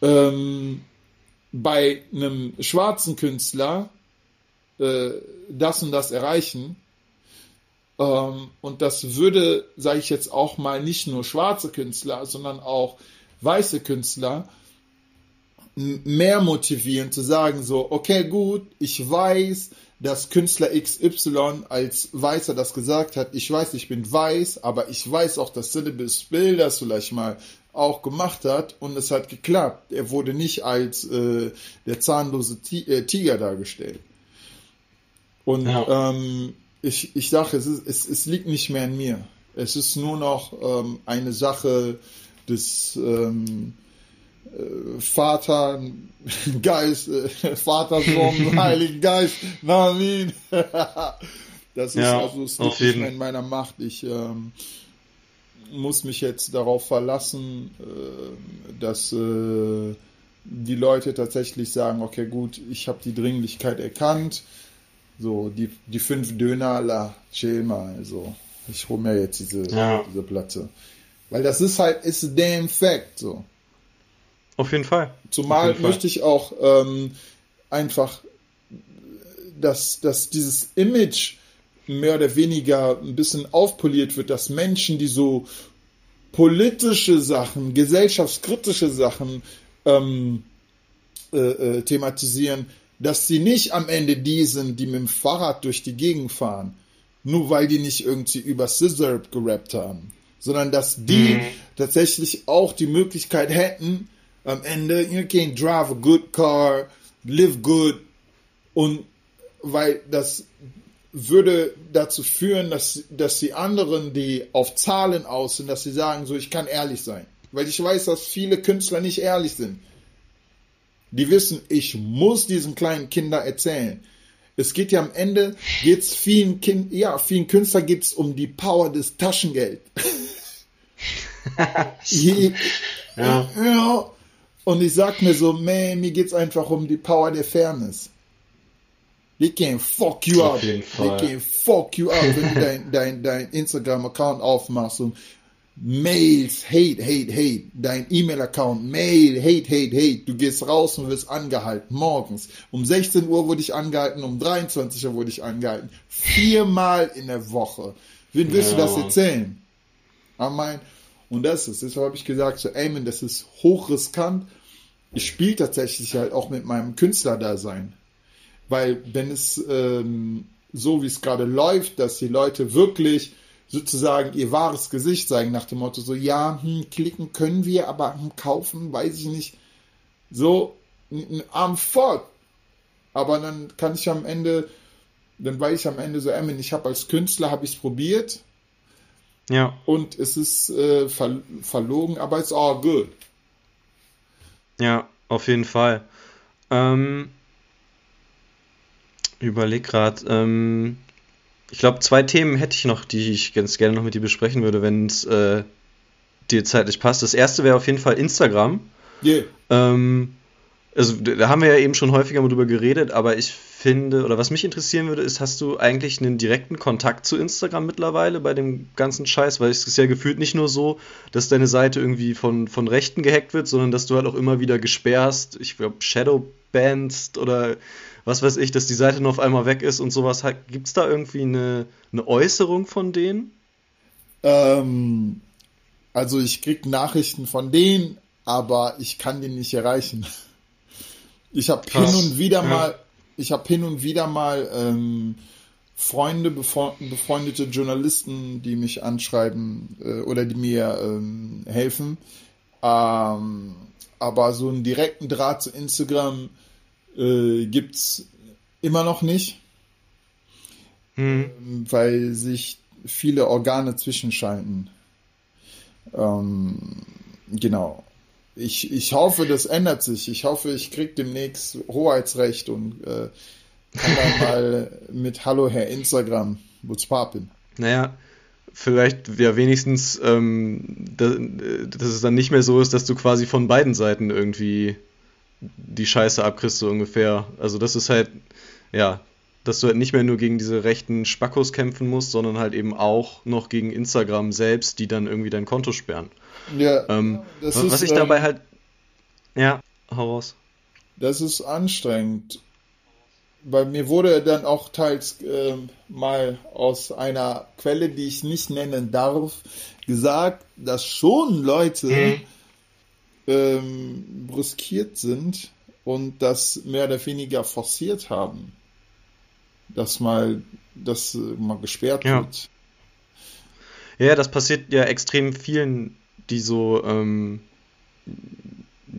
[0.00, 0.82] ähm,
[1.52, 3.90] bei einem schwarzen Künstler
[4.78, 5.10] äh,
[5.48, 6.76] das und das erreichen.
[7.98, 12.96] Ähm, und das würde, sage ich jetzt auch mal, nicht nur schwarze Künstler, sondern auch
[13.42, 14.48] weiße Künstler
[15.74, 22.74] mehr motivieren, zu sagen so, okay, gut, ich weiß, dass Künstler XY als Weißer das
[22.74, 23.34] gesagt hat.
[23.34, 27.38] Ich weiß, ich bin weiß, aber ich weiß auch, dass Syllabus Bill das vielleicht mal
[27.72, 29.92] auch gemacht hat und es hat geklappt.
[29.92, 31.50] Er wurde nicht als äh,
[31.86, 34.00] der zahnlose äh, Tiger dargestellt.
[35.44, 36.10] Und ja.
[36.10, 39.24] ähm, ich, ich sage, es, ist, es, es liegt nicht mehr an mir.
[39.54, 41.98] Es ist nur noch ähm, eine Sache
[42.48, 43.74] des ähm,
[44.46, 45.82] äh, Vater,
[46.62, 50.32] Geist, äh, Vater, Sohn, Heiligen Geist, Amen.
[50.50, 53.76] das ist ja, also es liegt nicht mehr in meiner Macht.
[53.78, 54.52] Ich ähm,
[55.72, 59.94] muss mich jetzt darauf verlassen, äh, dass äh,
[60.44, 64.42] die Leute tatsächlich sagen, okay, gut, ich habe die Dringlichkeit erkannt.
[65.18, 68.04] So, die, die fünf Döner, la, chill mal.
[68.04, 68.34] So,
[68.68, 70.04] ich hole mir jetzt diese, ja.
[70.08, 70.68] diese Platte.
[71.30, 73.44] Weil das ist halt, ist damn fact, so.
[74.56, 75.14] Auf jeden Fall.
[75.30, 77.12] Zumal jeden möchte ich auch ähm,
[77.70, 78.20] einfach,
[79.60, 81.36] dass, dass dieses Image
[81.86, 85.46] mehr oder weniger ein bisschen aufpoliert wird, dass Menschen, die so
[86.32, 89.42] politische Sachen, gesellschaftskritische Sachen
[89.84, 90.44] ähm,
[91.32, 92.66] äh, äh, thematisieren,
[92.98, 96.74] dass sie nicht am Ende die sind, die mit dem Fahrrad durch die Gegend fahren,
[97.24, 101.40] nur weil die nicht irgendwie über Scissor gerappt haben, sondern dass die mhm.
[101.76, 104.08] tatsächlich auch die Möglichkeit hätten,
[104.44, 106.88] am Ende, you can drive a good car,
[107.24, 108.00] live good
[108.74, 109.04] und
[109.62, 110.44] weil das
[111.12, 116.26] würde dazu führen, dass, dass die anderen, die auf Zahlen aus sind, dass sie sagen,
[116.26, 117.26] so, ich kann ehrlich sein.
[117.52, 119.80] Weil ich weiß, dass viele Künstler nicht ehrlich sind.
[121.10, 124.02] Die wissen, ich muss diesen kleinen Kindern erzählen.
[124.56, 128.90] Es geht ja am Ende, geht's vielen Kind, ja, vielen Künstlern geht's um die Power
[128.90, 129.82] des Taschengeld.
[133.16, 133.50] ja.
[133.56, 134.10] ja.
[134.64, 138.11] Und ich sag mir so, man, mir geht's einfach um die Power der Fairness.
[139.38, 140.60] They can fuck you up.
[140.60, 145.16] They can fuck you up, wenn du dein, dein, dein Instagram-Account aufmachst und
[145.74, 147.64] Mails, hate, hate, hate.
[147.74, 150.24] Dein E-Mail-Account, Mail, hate, hate, hate.
[150.26, 151.96] Du gehst raus und wirst angehalten.
[151.96, 152.48] Morgens.
[152.70, 155.88] Um 16 Uhr wurde ich angehalten, um 23 Uhr wurde ich angehalten.
[156.08, 157.94] Viermal in der Woche.
[158.32, 158.76] Wen willst ja.
[158.76, 159.62] du das erzählen?
[160.36, 160.80] Amen.
[161.30, 164.46] Und das ist, deshalb habe ich gesagt, so, man, das ist hochriskant.
[165.12, 167.94] Ich spiele tatsächlich halt auch mit meinem Künstlerdasein.
[168.72, 173.34] Weil wenn es ähm, so, wie es gerade läuft, dass die Leute wirklich
[173.68, 178.14] sozusagen ihr wahres Gesicht zeigen, nach dem Motto so, ja, hm, klicken können wir, aber
[178.14, 179.56] hm, kaufen, weiß ich nicht.
[180.30, 180.74] So,
[181.10, 182.24] ein Arm fort.
[183.12, 184.70] Aber dann kann ich am Ende,
[185.38, 188.40] dann weiß ich am Ende so, Emin, ich habe als Künstler, habe ich es probiert,
[189.50, 189.76] ja.
[189.86, 193.08] Und es ist äh, ver verlogen, aber it's all good.
[194.80, 196.02] Ja, auf jeden Fall.
[196.70, 197.30] Ähm,
[199.42, 200.24] überleg gerade.
[200.28, 200.96] Ähm,
[201.70, 204.62] ich glaube, zwei Themen hätte ich noch, die ich ganz gerne noch mit dir besprechen
[204.62, 205.64] würde, wenn es äh,
[206.50, 207.22] dir zeitlich passt.
[207.22, 208.80] Das erste wäre auf jeden Fall Instagram.
[209.24, 209.44] Yeah.
[209.70, 210.34] Ähm,
[210.94, 214.36] also da haben wir ja eben schon häufiger mal drüber geredet, aber ich finde, oder
[214.36, 218.52] was mich interessieren würde, ist, hast du eigentlich einen direkten Kontakt zu Instagram mittlerweile bei
[218.52, 219.58] dem ganzen Scheiß?
[219.58, 221.00] Weil es ist ja gefühlt nicht nur so,
[221.32, 224.60] dass deine Seite irgendwie von, von Rechten gehackt wird, sondern dass du halt auch immer
[224.60, 227.76] wieder gesperrst, ich glaube, Shadow bannst oder
[228.24, 230.44] was weiß ich, dass die Seite nur auf einmal weg ist und sowas.
[230.70, 233.50] Gibt es da irgendwie eine, eine Äußerung von denen?
[234.42, 235.40] Ähm,
[236.12, 240.26] also ich krieg Nachrichten von denen, aber ich kann die nicht erreichen.
[241.52, 242.68] Ich habe hin und wieder ja.
[242.68, 242.94] mal,
[243.36, 245.34] ich habe hin und wieder mal ähm,
[245.94, 252.18] Freunde, befreundete Journalisten, die mich anschreiben äh, oder die mir ähm, helfen.
[252.82, 253.74] Ähm,
[254.18, 256.48] aber so einen direkten Draht zu Instagram
[257.16, 258.26] äh, gibt's
[258.80, 259.60] immer noch nicht,
[261.16, 261.50] mhm.
[261.58, 264.90] Ähm, weil sich viele Organe zwischenschalten.
[266.14, 267.02] Ähm,
[267.48, 268.04] genau
[268.54, 270.28] ich, ich hoffe, das ändert sich.
[270.28, 273.28] Ich hoffe, ich krieg demnächst Hoheitsrecht und äh,
[273.96, 277.48] kann dann mal mit Hallo Herr Instagram, what's poppin?
[277.78, 278.14] Naja,
[278.72, 281.36] vielleicht ja wenigstens, ähm, dass,
[281.88, 284.96] dass es dann nicht mehr so ist, dass du quasi von beiden Seiten irgendwie
[285.76, 287.46] die Scheiße abkriegst, so ungefähr.
[287.58, 288.30] Also das ist halt,
[288.92, 289.20] ja,
[289.64, 292.94] dass du halt nicht mehr nur gegen diese rechten Spackos kämpfen musst, sondern halt eben
[292.94, 296.30] auch noch gegen Instagram selbst, die dann irgendwie dein Konto sperren.
[296.76, 298.60] Ja, ähm, was ist, ich dabei ähm, halt.
[299.54, 300.56] Ja, hau raus.
[301.16, 302.60] Das ist anstrengend.
[303.64, 305.76] Bei mir wurde dann auch teils äh,
[306.08, 309.52] mal aus einer Quelle, die ich nicht nennen darf,
[310.06, 312.40] gesagt, dass schon Leute mhm.
[313.46, 315.70] Ähm, brüskiert sind
[316.04, 318.72] und das mehr oder weniger forciert haben,
[319.88, 320.62] dass mal
[320.94, 322.40] das mal gesperrt ja.
[322.40, 322.68] wird.
[324.18, 326.16] Ja, das passiert ja extrem vielen,
[326.50, 327.60] die so ähm,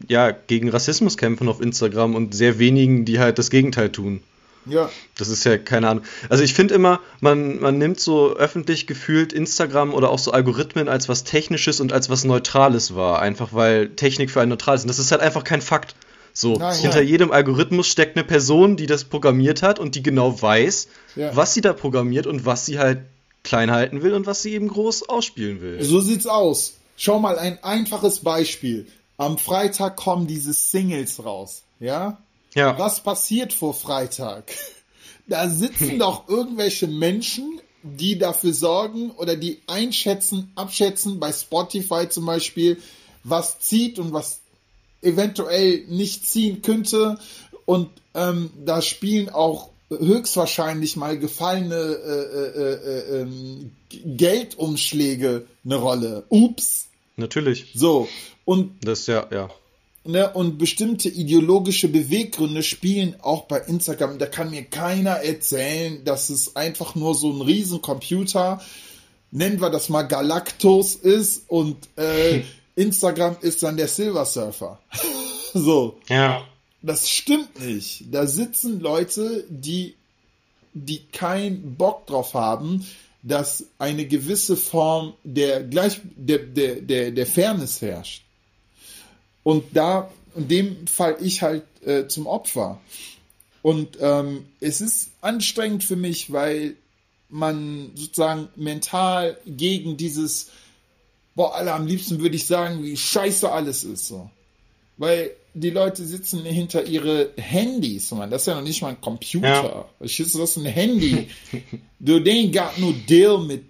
[0.07, 4.21] ja gegen Rassismus kämpfen auf Instagram und sehr wenigen, die halt das Gegenteil tun.
[4.66, 4.89] Ja.
[5.18, 6.03] Das ist ja keine Ahnung.
[6.30, 10.88] Also ich finde immer, man, man nimmt so öffentlich gefühlt Instagram oder auch so Algorithmen
[10.89, 13.22] als was Technisches und als was Neutrales wahr.
[13.22, 14.84] Einfach weil Technik für ein neutral ist.
[14.84, 15.95] Und das ist halt einfach kein Fakt.
[16.36, 17.07] So, hinter ja.
[17.07, 21.36] jedem Algorithmus steckt eine Person, die das programmiert hat und die genau weiß, ja.
[21.36, 23.01] was sie da programmiert und was sie halt
[23.43, 25.84] klein halten will und was sie eben groß ausspielen will.
[25.84, 26.78] So sieht's aus.
[26.97, 28.88] Schau mal, ein einfaches Beispiel.
[29.18, 32.18] Am Freitag kommen diese Singles raus, ja?
[32.56, 32.78] Ja.
[32.78, 34.51] Was passiert vor Freitag?
[35.28, 42.26] Da sitzen doch irgendwelche Menschen, die dafür sorgen oder die einschätzen, abschätzen, bei Spotify zum
[42.26, 42.78] Beispiel,
[43.24, 44.41] was zieht und was
[45.01, 47.18] eventuell nicht ziehen könnte.
[47.66, 56.24] Und ähm, da spielen auch höchstwahrscheinlich mal gefallene äh, äh, äh, ähm, Geldumschläge eine Rolle.
[56.30, 56.88] Ups.
[57.16, 57.72] Natürlich.
[57.76, 58.08] So.
[58.45, 59.49] Und das ja, ja.
[60.06, 64.18] Ne, und bestimmte ideologische Beweggründe spielen auch bei Instagram.
[64.18, 68.62] Da kann mir keiner erzählen, dass es einfach nur so ein Riesencomputer,
[69.32, 72.41] nennen wir das mal Galactus ist und äh,
[72.76, 74.80] Instagram ist dann der Silver Surfer.
[75.54, 75.97] so.
[76.10, 76.45] Ja.
[76.82, 78.04] Das stimmt nicht.
[78.12, 79.95] Da sitzen Leute, die,
[80.74, 82.86] die keinen Bock drauf haben,
[83.22, 88.26] dass eine gewisse Form der Gleich, der, der, der, der Fairness herrscht.
[89.43, 92.79] Und da, in dem fall ich halt äh, zum Opfer.
[93.61, 96.75] Und ähm, es ist anstrengend für mich, weil
[97.29, 100.49] man sozusagen mental gegen dieses,
[101.35, 104.29] boah, alle am liebsten würde ich sagen, wie scheiße alles ist so.
[104.97, 108.29] Weil die Leute sitzen hinter ihre Handys, man.
[108.29, 109.47] Das ist ja noch nicht mal ein Computer.
[109.47, 109.85] Ja.
[109.99, 111.27] Das ist ein Handy.
[111.99, 113.63] du den got no deal mit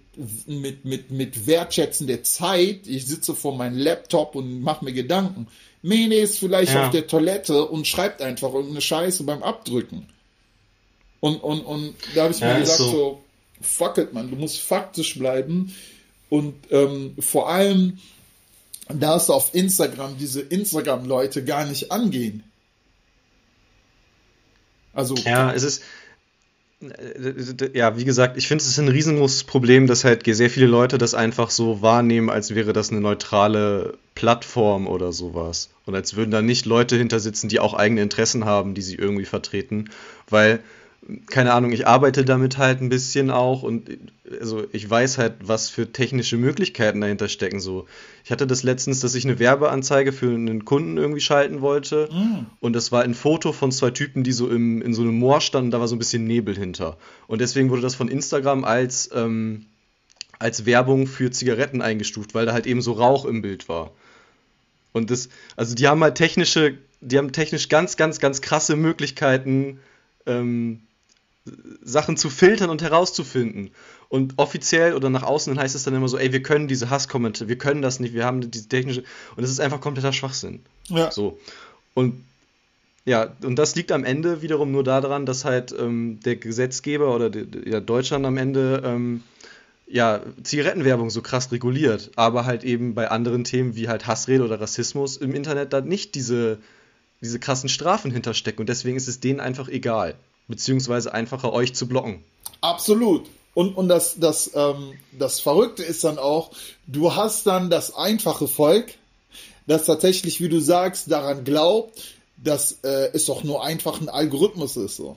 [0.46, 2.86] mit, mit, mit Wertschätzen der Zeit.
[2.86, 5.46] Ich sitze vor meinem Laptop und mache mir Gedanken.
[5.82, 6.86] Mene ist vielleicht ja.
[6.86, 10.08] auf der Toilette und schreibt einfach irgendeine Scheiße beim Abdrücken.
[11.20, 12.90] Und, und, und da habe ich ja, mir gesagt, so.
[12.90, 13.24] so,
[13.60, 15.74] fuck it, man, du musst faktisch bleiben.
[16.30, 17.98] Und ähm, vor allem
[18.88, 22.44] darfst du auf Instagram diese Instagram-Leute gar nicht angehen.
[24.92, 25.14] Also.
[25.16, 25.82] Ja, es ist.
[27.72, 30.98] Ja, wie gesagt, ich finde es ist ein riesengroßes Problem, dass halt sehr viele Leute
[30.98, 35.70] das einfach so wahrnehmen, als wäre das eine neutrale Plattform oder sowas.
[35.86, 38.96] Und als würden da nicht Leute hinter sitzen, die auch eigene Interessen haben, die sie
[38.96, 39.90] irgendwie vertreten.
[40.28, 40.60] Weil
[41.26, 43.90] keine Ahnung, ich arbeite damit halt ein bisschen auch und
[44.40, 47.60] also ich weiß halt, was für technische Möglichkeiten dahinter stecken.
[47.60, 47.86] So,
[48.24, 52.46] ich hatte das letztens, dass ich eine Werbeanzeige für einen Kunden irgendwie schalten wollte mm.
[52.60, 55.40] und das war ein Foto von zwei Typen, die so im, in so einem Moor
[55.42, 56.96] standen, da war so ein bisschen Nebel hinter.
[57.26, 59.66] Und deswegen wurde das von Instagram als, ähm,
[60.38, 63.90] als Werbung für Zigaretten eingestuft, weil da halt eben so Rauch im Bild war.
[64.92, 69.80] Und das, also die haben halt technische, die haben technisch ganz, ganz, ganz krasse Möglichkeiten,
[70.24, 70.80] ähm,
[71.82, 73.70] Sachen zu filtern und herauszufinden.
[74.08, 77.48] Und offiziell oder nach außen heißt es dann immer so, ey, wir können diese Hasskommentare,
[77.48, 79.02] wir können das nicht, wir haben diese technische.
[79.36, 80.60] Und das ist einfach kompletter Schwachsinn.
[80.88, 81.10] Ja.
[81.10, 81.38] So.
[81.94, 82.24] Und
[83.06, 87.28] ja, und das liegt am Ende wiederum nur daran, dass halt ähm, der Gesetzgeber oder
[87.28, 89.22] die, ja, Deutschland am Ende ähm,
[89.86, 94.58] ja, Zigarettenwerbung so krass reguliert, aber halt eben bei anderen Themen wie halt Hassrede oder
[94.58, 96.58] Rassismus im Internet da nicht diese,
[97.20, 100.14] diese krassen Strafen hinterstecken und deswegen ist es denen einfach egal
[100.48, 102.24] beziehungsweise einfacher euch zu blocken.
[102.60, 103.26] Absolut.
[103.54, 106.50] Und, und das, das, ähm, das Verrückte ist dann auch,
[106.86, 108.94] du hast dann das einfache Volk,
[109.66, 112.02] das tatsächlich, wie du sagst, daran glaubt,
[112.36, 114.96] dass äh, es doch nur einfach ein Algorithmus ist.
[114.96, 115.16] So.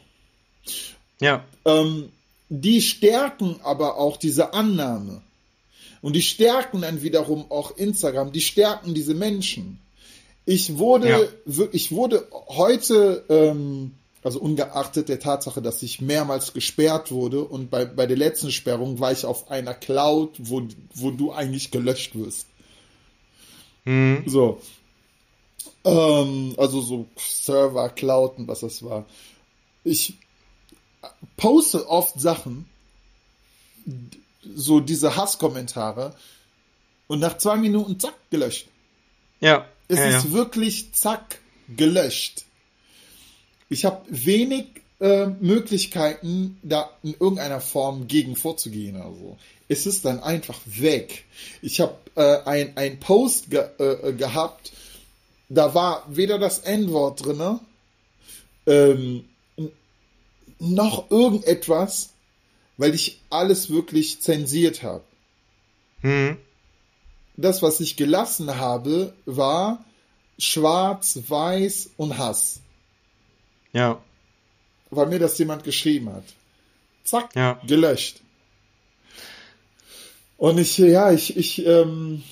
[1.20, 1.44] Ja.
[1.66, 2.12] Ähm,
[2.50, 5.22] die stärken aber auch diese Annahme.
[6.02, 9.80] Und die stärken dann wiederum auch Instagram, die stärken diese Menschen.
[10.46, 11.66] Ich wurde, ja.
[11.72, 13.94] ich wurde heute ähm,
[14.24, 19.00] also ungeachtet der Tatsache, dass ich mehrmals gesperrt wurde und bei, bei der letzten Sperrung
[19.00, 22.48] war ich auf einer Cloud, wo, wo du eigentlich gelöscht wirst.
[23.86, 24.24] Mhm.
[24.26, 24.62] So.
[25.86, 29.06] Ähm, also so Server, Cloud und was das war.
[29.84, 30.16] Ich
[31.38, 32.66] poste oft Sachen,
[34.56, 36.16] so diese Hasskommentare
[37.08, 38.68] und nach zwei Minuten zack, gelöscht.
[39.40, 39.68] Ja.
[39.88, 40.32] Es ja, ist ja.
[40.34, 41.40] wirklich zack,
[41.70, 42.47] gelöscht
[43.70, 44.66] ich habe wenig
[45.00, 49.02] äh, Möglichkeiten, da in irgendeiner Form gegen vorzugehen.
[49.02, 49.38] Also
[49.68, 51.26] es ist dann einfach weg.
[51.62, 54.72] Ich habe äh, ein, ein Post ge äh, gehabt,
[55.50, 57.60] da war weder das N-Wort drin,
[58.66, 59.26] ähm,
[60.60, 62.10] noch irgendetwas,
[62.78, 65.04] weil ich alles wirklich zensiert habe.
[66.02, 66.38] Mhm.
[67.38, 69.86] Das, was ich gelassen habe, war
[70.40, 72.62] Schwarz, Weiß und Hass.
[73.78, 74.02] Ja.
[74.90, 76.24] Weil mir das jemand geschrieben hat.
[77.04, 77.62] Zack, ja.
[77.68, 78.22] gelöscht.
[80.38, 82.24] Und ich, ja, ich, ich, ähm,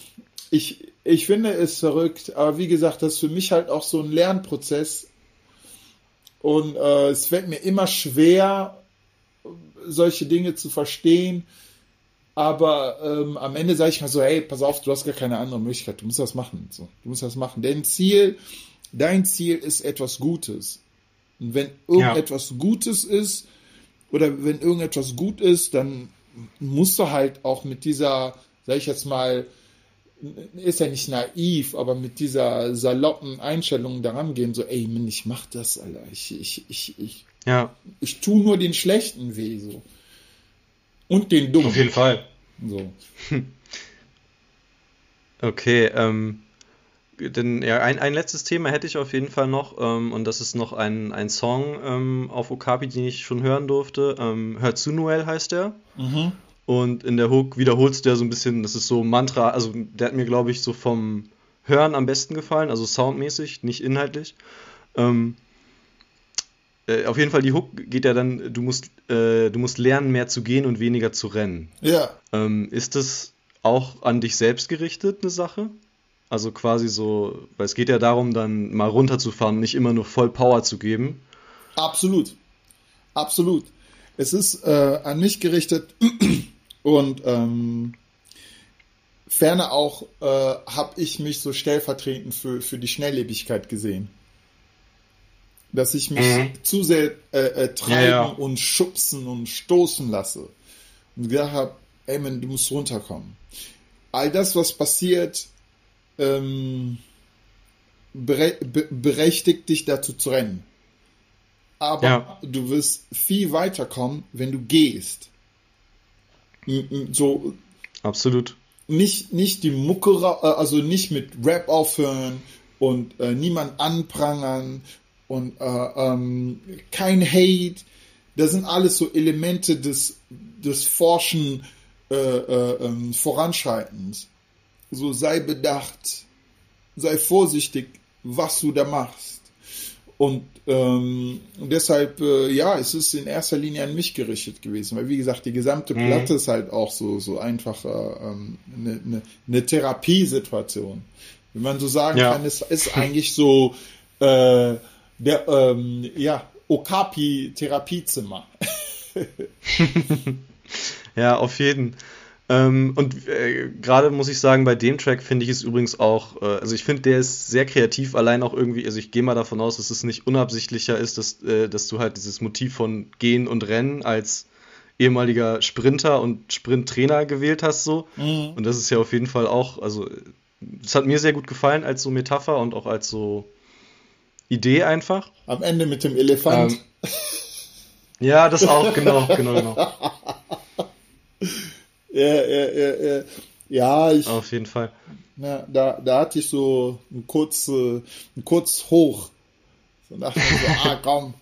[0.50, 4.02] ich, ich finde es verrückt, aber wie gesagt, das ist für mich halt auch so
[4.02, 5.08] ein Lernprozess.
[6.42, 8.82] Und äh, es fällt mir immer schwer,
[9.86, 11.46] solche Dinge zu verstehen.
[12.34, 15.38] Aber ähm, am Ende sage ich mal so, hey, pass auf, du hast gar keine
[15.38, 16.68] andere Möglichkeit, du musst das machen.
[16.72, 17.62] So, du musst das machen.
[17.62, 18.38] Dein Ziel,
[18.92, 20.82] dein Ziel ist etwas Gutes.
[21.40, 22.58] Und wenn irgendetwas ja.
[22.58, 23.48] Gutes ist,
[24.12, 26.10] oder wenn irgendetwas gut ist, dann
[26.60, 29.46] musst du halt auch mit dieser, sag ich jetzt mal,
[30.56, 35.26] ist ja nicht naiv, aber mit dieser saloppen Einstellung daran gehen, so, ey, Mann, ich
[35.26, 36.04] mach das, Alter.
[36.12, 37.76] Ich, ich, ich, ich, ja.
[38.00, 39.82] ich tu nur den schlechten weh, so.
[41.08, 41.68] Und den dummen.
[41.68, 42.26] Auf jeden Fall.
[42.66, 42.90] So.
[45.42, 46.42] Okay, ähm,
[47.20, 50.42] denn ja, ein, ein letztes Thema hätte ich auf jeden Fall noch, ähm, und das
[50.42, 54.16] ist noch ein, ein Song ähm, auf Okapi, den ich schon hören durfte.
[54.20, 55.74] Ähm, Hör zu Noel heißt der.
[55.98, 56.32] Mhm.
[56.66, 59.72] Und in der Hook wiederholst du ja so ein bisschen, das ist so Mantra, also
[59.74, 61.30] der hat mir, glaube ich, so vom
[61.64, 64.36] Hören am besten gefallen, also soundmäßig, nicht inhaltlich.
[64.96, 65.36] Ähm,
[66.88, 70.12] äh, auf jeden Fall, die Hook geht ja dann, du musst, äh, du musst lernen,
[70.12, 71.70] mehr zu gehen und weniger zu rennen.
[71.82, 72.10] Ja.
[72.32, 75.70] Ähm, ist das auch an dich selbst gerichtet, eine Sache?
[76.30, 80.30] Also quasi so, weil es geht ja darum, dann mal runterzufahren, nicht immer nur voll
[80.30, 81.22] Power zu geben.
[81.76, 82.36] Absolut.
[83.14, 83.66] Absolut.
[84.18, 85.94] Es ist äh, an mich gerichtet
[86.84, 87.94] und ähm,
[89.28, 94.10] ferner auch äh, habe ich mich so stellvertretend für, für die Schnelllebigkeit gesehen
[95.76, 96.52] dass ich mich mhm.
[96.64, 98.24] zu sehr äh, äh, treiben ja, ja.
[98.26, 100.48] und schubsen und stoßen lasse.
[101.16, 101.76] Und gesagt habe,
[102.08, 103.36] ey man, du musst runterkommen.
[104.12, 105.48] All das, was passiert,
[106.18, 106.98] ähm,
[108.14, 110.64] bere be berechtigt dich dazu zu rennen.
[111.80, 112.40] Aber ja.
[112.42, 115.30] du wirst viel weiterkommen, wenn du gehst.
[117.12, 117.54] So.
[118.02, 118.56] Absolut.
[118.88, 122.42] Nicht, nicht die Mucke, äh, also nicht mit Rap aufhören
[122.80, 124.82] und äh, niemand anprangern
[125.28, 126.62] und äh, ähm,
[126.92, 127.84] kein Hate.
[128.36, 131.66] Das sind alles so Elemente des, des Forschen
[132.10, 134.28] äh, äh, ähm, Voranschreitens.
[134.96, 136.26] So sei bedacht,
[136.96, 137.88] sei vorsichtig,
[138.24, 139.42] was du da machst.
[140.18, 145.10] Und ähm, deshalb, äh, ja, es ist in erster Linie an mich gerichtet gewesen, weil
[145.10, 146.08] wie gesagt, die gesamte mhm.
[146.08, 151.02] Platte ist halt auch so, so einfach äh, ähm, eine, eine, eine Therapiesituation.
[151.54, 152.32] Wenn man so sagen ja.
[152.32, 153.76] kann, es ist eigentlich so,
[154.20, 154.76] äh,
[155.18, 158.48] der, ähm, ja, Okapi-Therapiezimmer.
[161.16, 161.96] ja, auf jeden.
[162.48, 166.42] Ähm, und äh, gerade muss ich sagen, bei dem Track finde ich es übrigens auch,
[166.44, 169.34] äh, also ich finde, der ist sehr kreativ, allein auch irgendwie, also ich gehe mal
[169.34, 173.08] davon aus, dass es nicht unabsichtlicher ist, dass, äh, dass du halt dieses Motiv von
[173.18, 174.46] Gehen und Rennen als
[175.00, 178.08] ehemaliger Sprinter und Sprinttrainer gewählt hast, so.
[178.16, 178.54] Mhm.
[178.56, 180.08] Und das ist ja auf jeden Fall auch, also,
[180.62, 183.46] das hat mir sehr gut gefallen als so Metapher und auch als so
[184.50, 185.32] Idee einfach.
[185.48, 186.74] Am Ende mit dem Elefant.
[186.74, 187.10] Ähm,
[188.20, 189.94] ja, das auch, genau, genau, genau.
[192.22, 193.24] ja, ja,
[193.70, 194.28] ja, ich.
[194.28, 194.92] Auf jeden Fall.
[195.38, 198.04] Ja, da, da hatte ich so ein kurz, ein
[198.44, 199.30] kurz hoch.
[200.10, 201.34] So dachte ich so, ah, komm.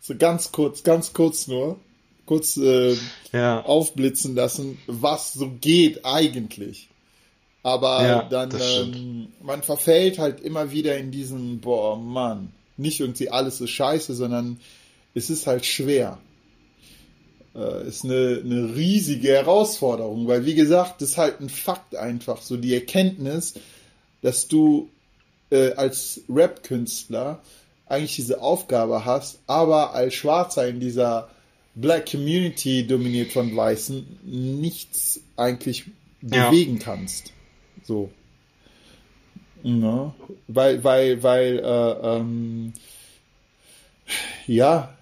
[0.00, 1.78] So ganz kurz, ganz kurz nur.
[2.24, 2.96] Kurz äh,
[3.32, 3.64] ja.
[3.64, 6.88] aufblitzen lassen, was so geht eigentlich.
[7.62, 13.28] Aber ja, dann, ähm, man verfällt halt immer wieder in diesen, boah, Mann, nicht irgendwie
[13.28, 14.60] alles ist scheiße, sondern
[15.14, 16.18] es ist halt schwer.
[17.56, 22.42] Äh, ist eine, eine riesige Herausforderung, weil wie gesagt, das ist halt ein Fakt einfach,
[22.42, 23.54] so die Erkenntnis,
[24.20, 24.90] dass du
[25.50, 27.40] äh, als Rap-Künstler
[27.86, 31.30] eigentlich diese Aufgabe hast, aber als Schwarzer in dieser
[31.74, 35.84] Black Community dominiert von Weißen nichts eigentlich
[36.20, 36.82] bewegen ja.
[36.82, 37.32] kannst.
[37.84, 38.10] So.
[39.62, 40.12] Ne?
[40.48, 42.72] Weil, weil, weil, äh, ähm,
[44.46, 44.95] ja,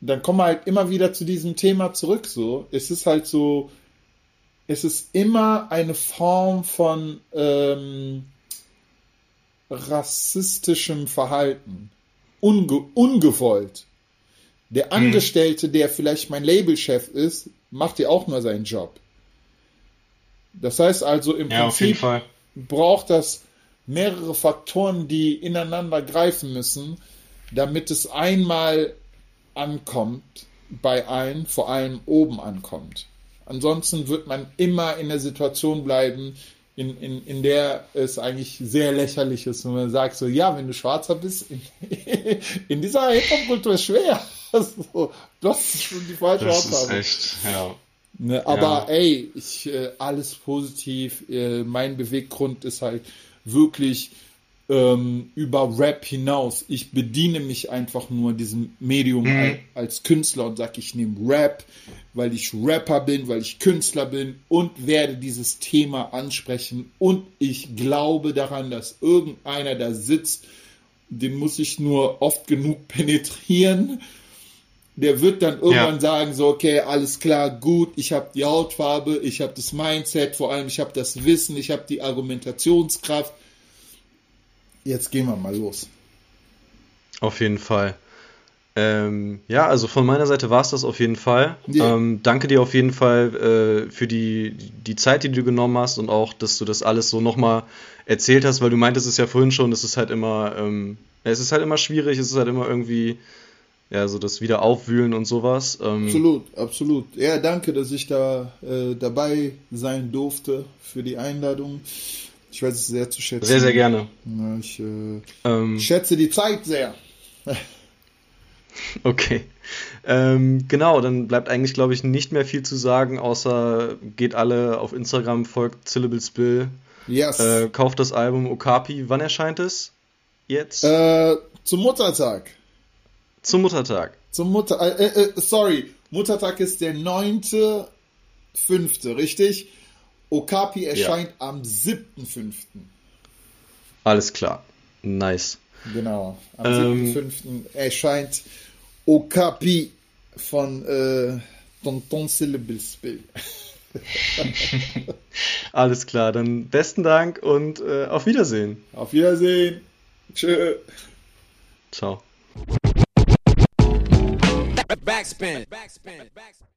[0.00, 2.26] dann kommen wir halt immer wieder zu diesem Thema zurück.
[2.26, 3.70] So, es ist halt so,
[4.66, 8.24] es ist immer eine Form von ähm,
[9.70, 11.90] rassistischem Verhalten,
[12.40, 13.84] Unge ungewollt.
[14.70, 14.92] Der mhm.
[14.92, 18.98] Angestellte, der vielleicht mein Labelchef ist, macht ja auch nur seinen Job.
[20.52, 21.98] Das heißt also im ja, Prinzip
[22.54, 23.42] braucht das
[23.86, 26.98] mehrere Faktoren, die ineinander greifen müssen,
[27.52, 28.94] damit es einmal
[29.54, 30.46] ankommt
[30.82, 33.06] bei allen, vor allem oben ankommt.
[33.46, 36.36] Ansonsten wird man immer in der Situation bleiben,
[36.76, 40.66] in, in, in der es eigentlich sehr lächerlich ist, wenn man sagt so, ja, wenn
[40.66, 41.60] du Schwarzer bist, in,
[42.68, 44.20] in dieser Hip-Hop-Kultur ist schwer.
[44.52, 47.72] Also, das ist schon die falsche Das ist echt, ja.
[48.18, 48.86] Ne, aber ja.
[48.88, 51.22] ey, ich, äh, alles positiv.
[51.30, 53.04] Äh, mein Beweggrund ist halt
[53.44, 54.10] wirklich
[54.70, 56.64] ähm, über Rap hinaus.
[56.68, 59.58] Ich bediene mich einfach nur diesem Medium mhm.
[59.74, 61.64] als, Künstler und sage, ich nehme Rap,
[62.14, 66.92] weil ich Rapper bin, weil ich Künstler bin und werde dieses Thema ansprechen.
[67.00, 70.44] Und ich glaube daran, dass irgendeiner da sitzt,
[71.08, 74.00] den muss ich nur oft genug penetrieren.
[74.94, 76.00] Der wird dann irgendwann ja.
[76.00, 80.52] sagen, so, okay, alles klar, gut, ich habe die Hautfarbe, ich habe das Mindset, vor
[80.52, 83.32] allem ich habe das Wissen, ich habe die Argumentationskraft
[84.84, 85.88] jetzt gehen wir mal los.
[87.20, 87.96] Auf jeden Fall.
[88.76, 91.56] Ähm, ja, also von meiner Seite war es das auf jeden Fall.
[91.68, 91.96] Yeah.
[91.96, 93.34] Ähm, danke dir auf jeden Fall
[93.88, 94.54] äh, für die,
[94.86, 97.64] die Zeit, die du genommen hast und auch, dass du das alles so nochmal
[98.06, 101.40] erzählt hast, weil du meintest es ja vorhin schon, es ist halt immer, ähm, es
[101.40, 103.18] ist halt immer schwierig, es ist halt immer irgendwie,
[103.90, 105.78] ja, so das Wiederaufwühlen und sowas.
[105.82, 107.16] Ähm, absolut, absolut.
[107.16, 111.80] Ja, danke, dass ich da äh, dabei sein durfte für die Einladung.
[112.50, 113.46] Ich weiß es sehr zu schätzen.
[113.46, 114.08] Sehr, sehr gerne.
[114.24, 116.94] Ja, ich äh, ähm, schätze die Zeit sehr.
[119.04, 119.44] okay.
[120.04, 124.80] Ähm, genau, dann bleibt eigentlich, glaube ich, nicht mehr viel zu sagen, außer geht alle
[124.80, 126.68] auf Instagram, folgt Syllables Bill.
[127.06, 127.40] Yes.
[127.40, 129.08] Äh, kauft das Album Okapi.
[129.08, 129.92] Wann erscheint es?
[130.46, 130.84] Jetzt?
[130.84, 132.50] Äh, zum Muttertag.
[133.42, 134.16] Zum Muttertag.
[134.30, 134.80] Zum Mutter.
[134.80, 139.68] Äh, äh, äh sorry, Muttertag ist der 9.5., richtig?
[140.30, 141.48] Okapi erscheint ja.
[141.48, 142.54] am 7.5.
[144.04, 144.64] Alles klar.
[145.02, 145.58] Nice.
[145.92, 146.38] Genau.
[146.56, 147.74] Am ähm, 7.5.
[147.74, 148.42] erscheint
[149.06, 149.90] Okapi
[150.36, 151.38] von äh,
[151.82, 153.20] Tonton Syllables Bill.
[155.72, 158.84] Alles klar, dann besten Dank und äh, auf Wiedersehen.
[158.92, 159.80] Auf Wiedersehen.
[160.34, 160.76] Tschö.
[161.90, 162.22] Ciao.
[165.04, 165.66] Backspin.
[165.68, 166.30] Backspin.
[166.34, 166.70] Backspin.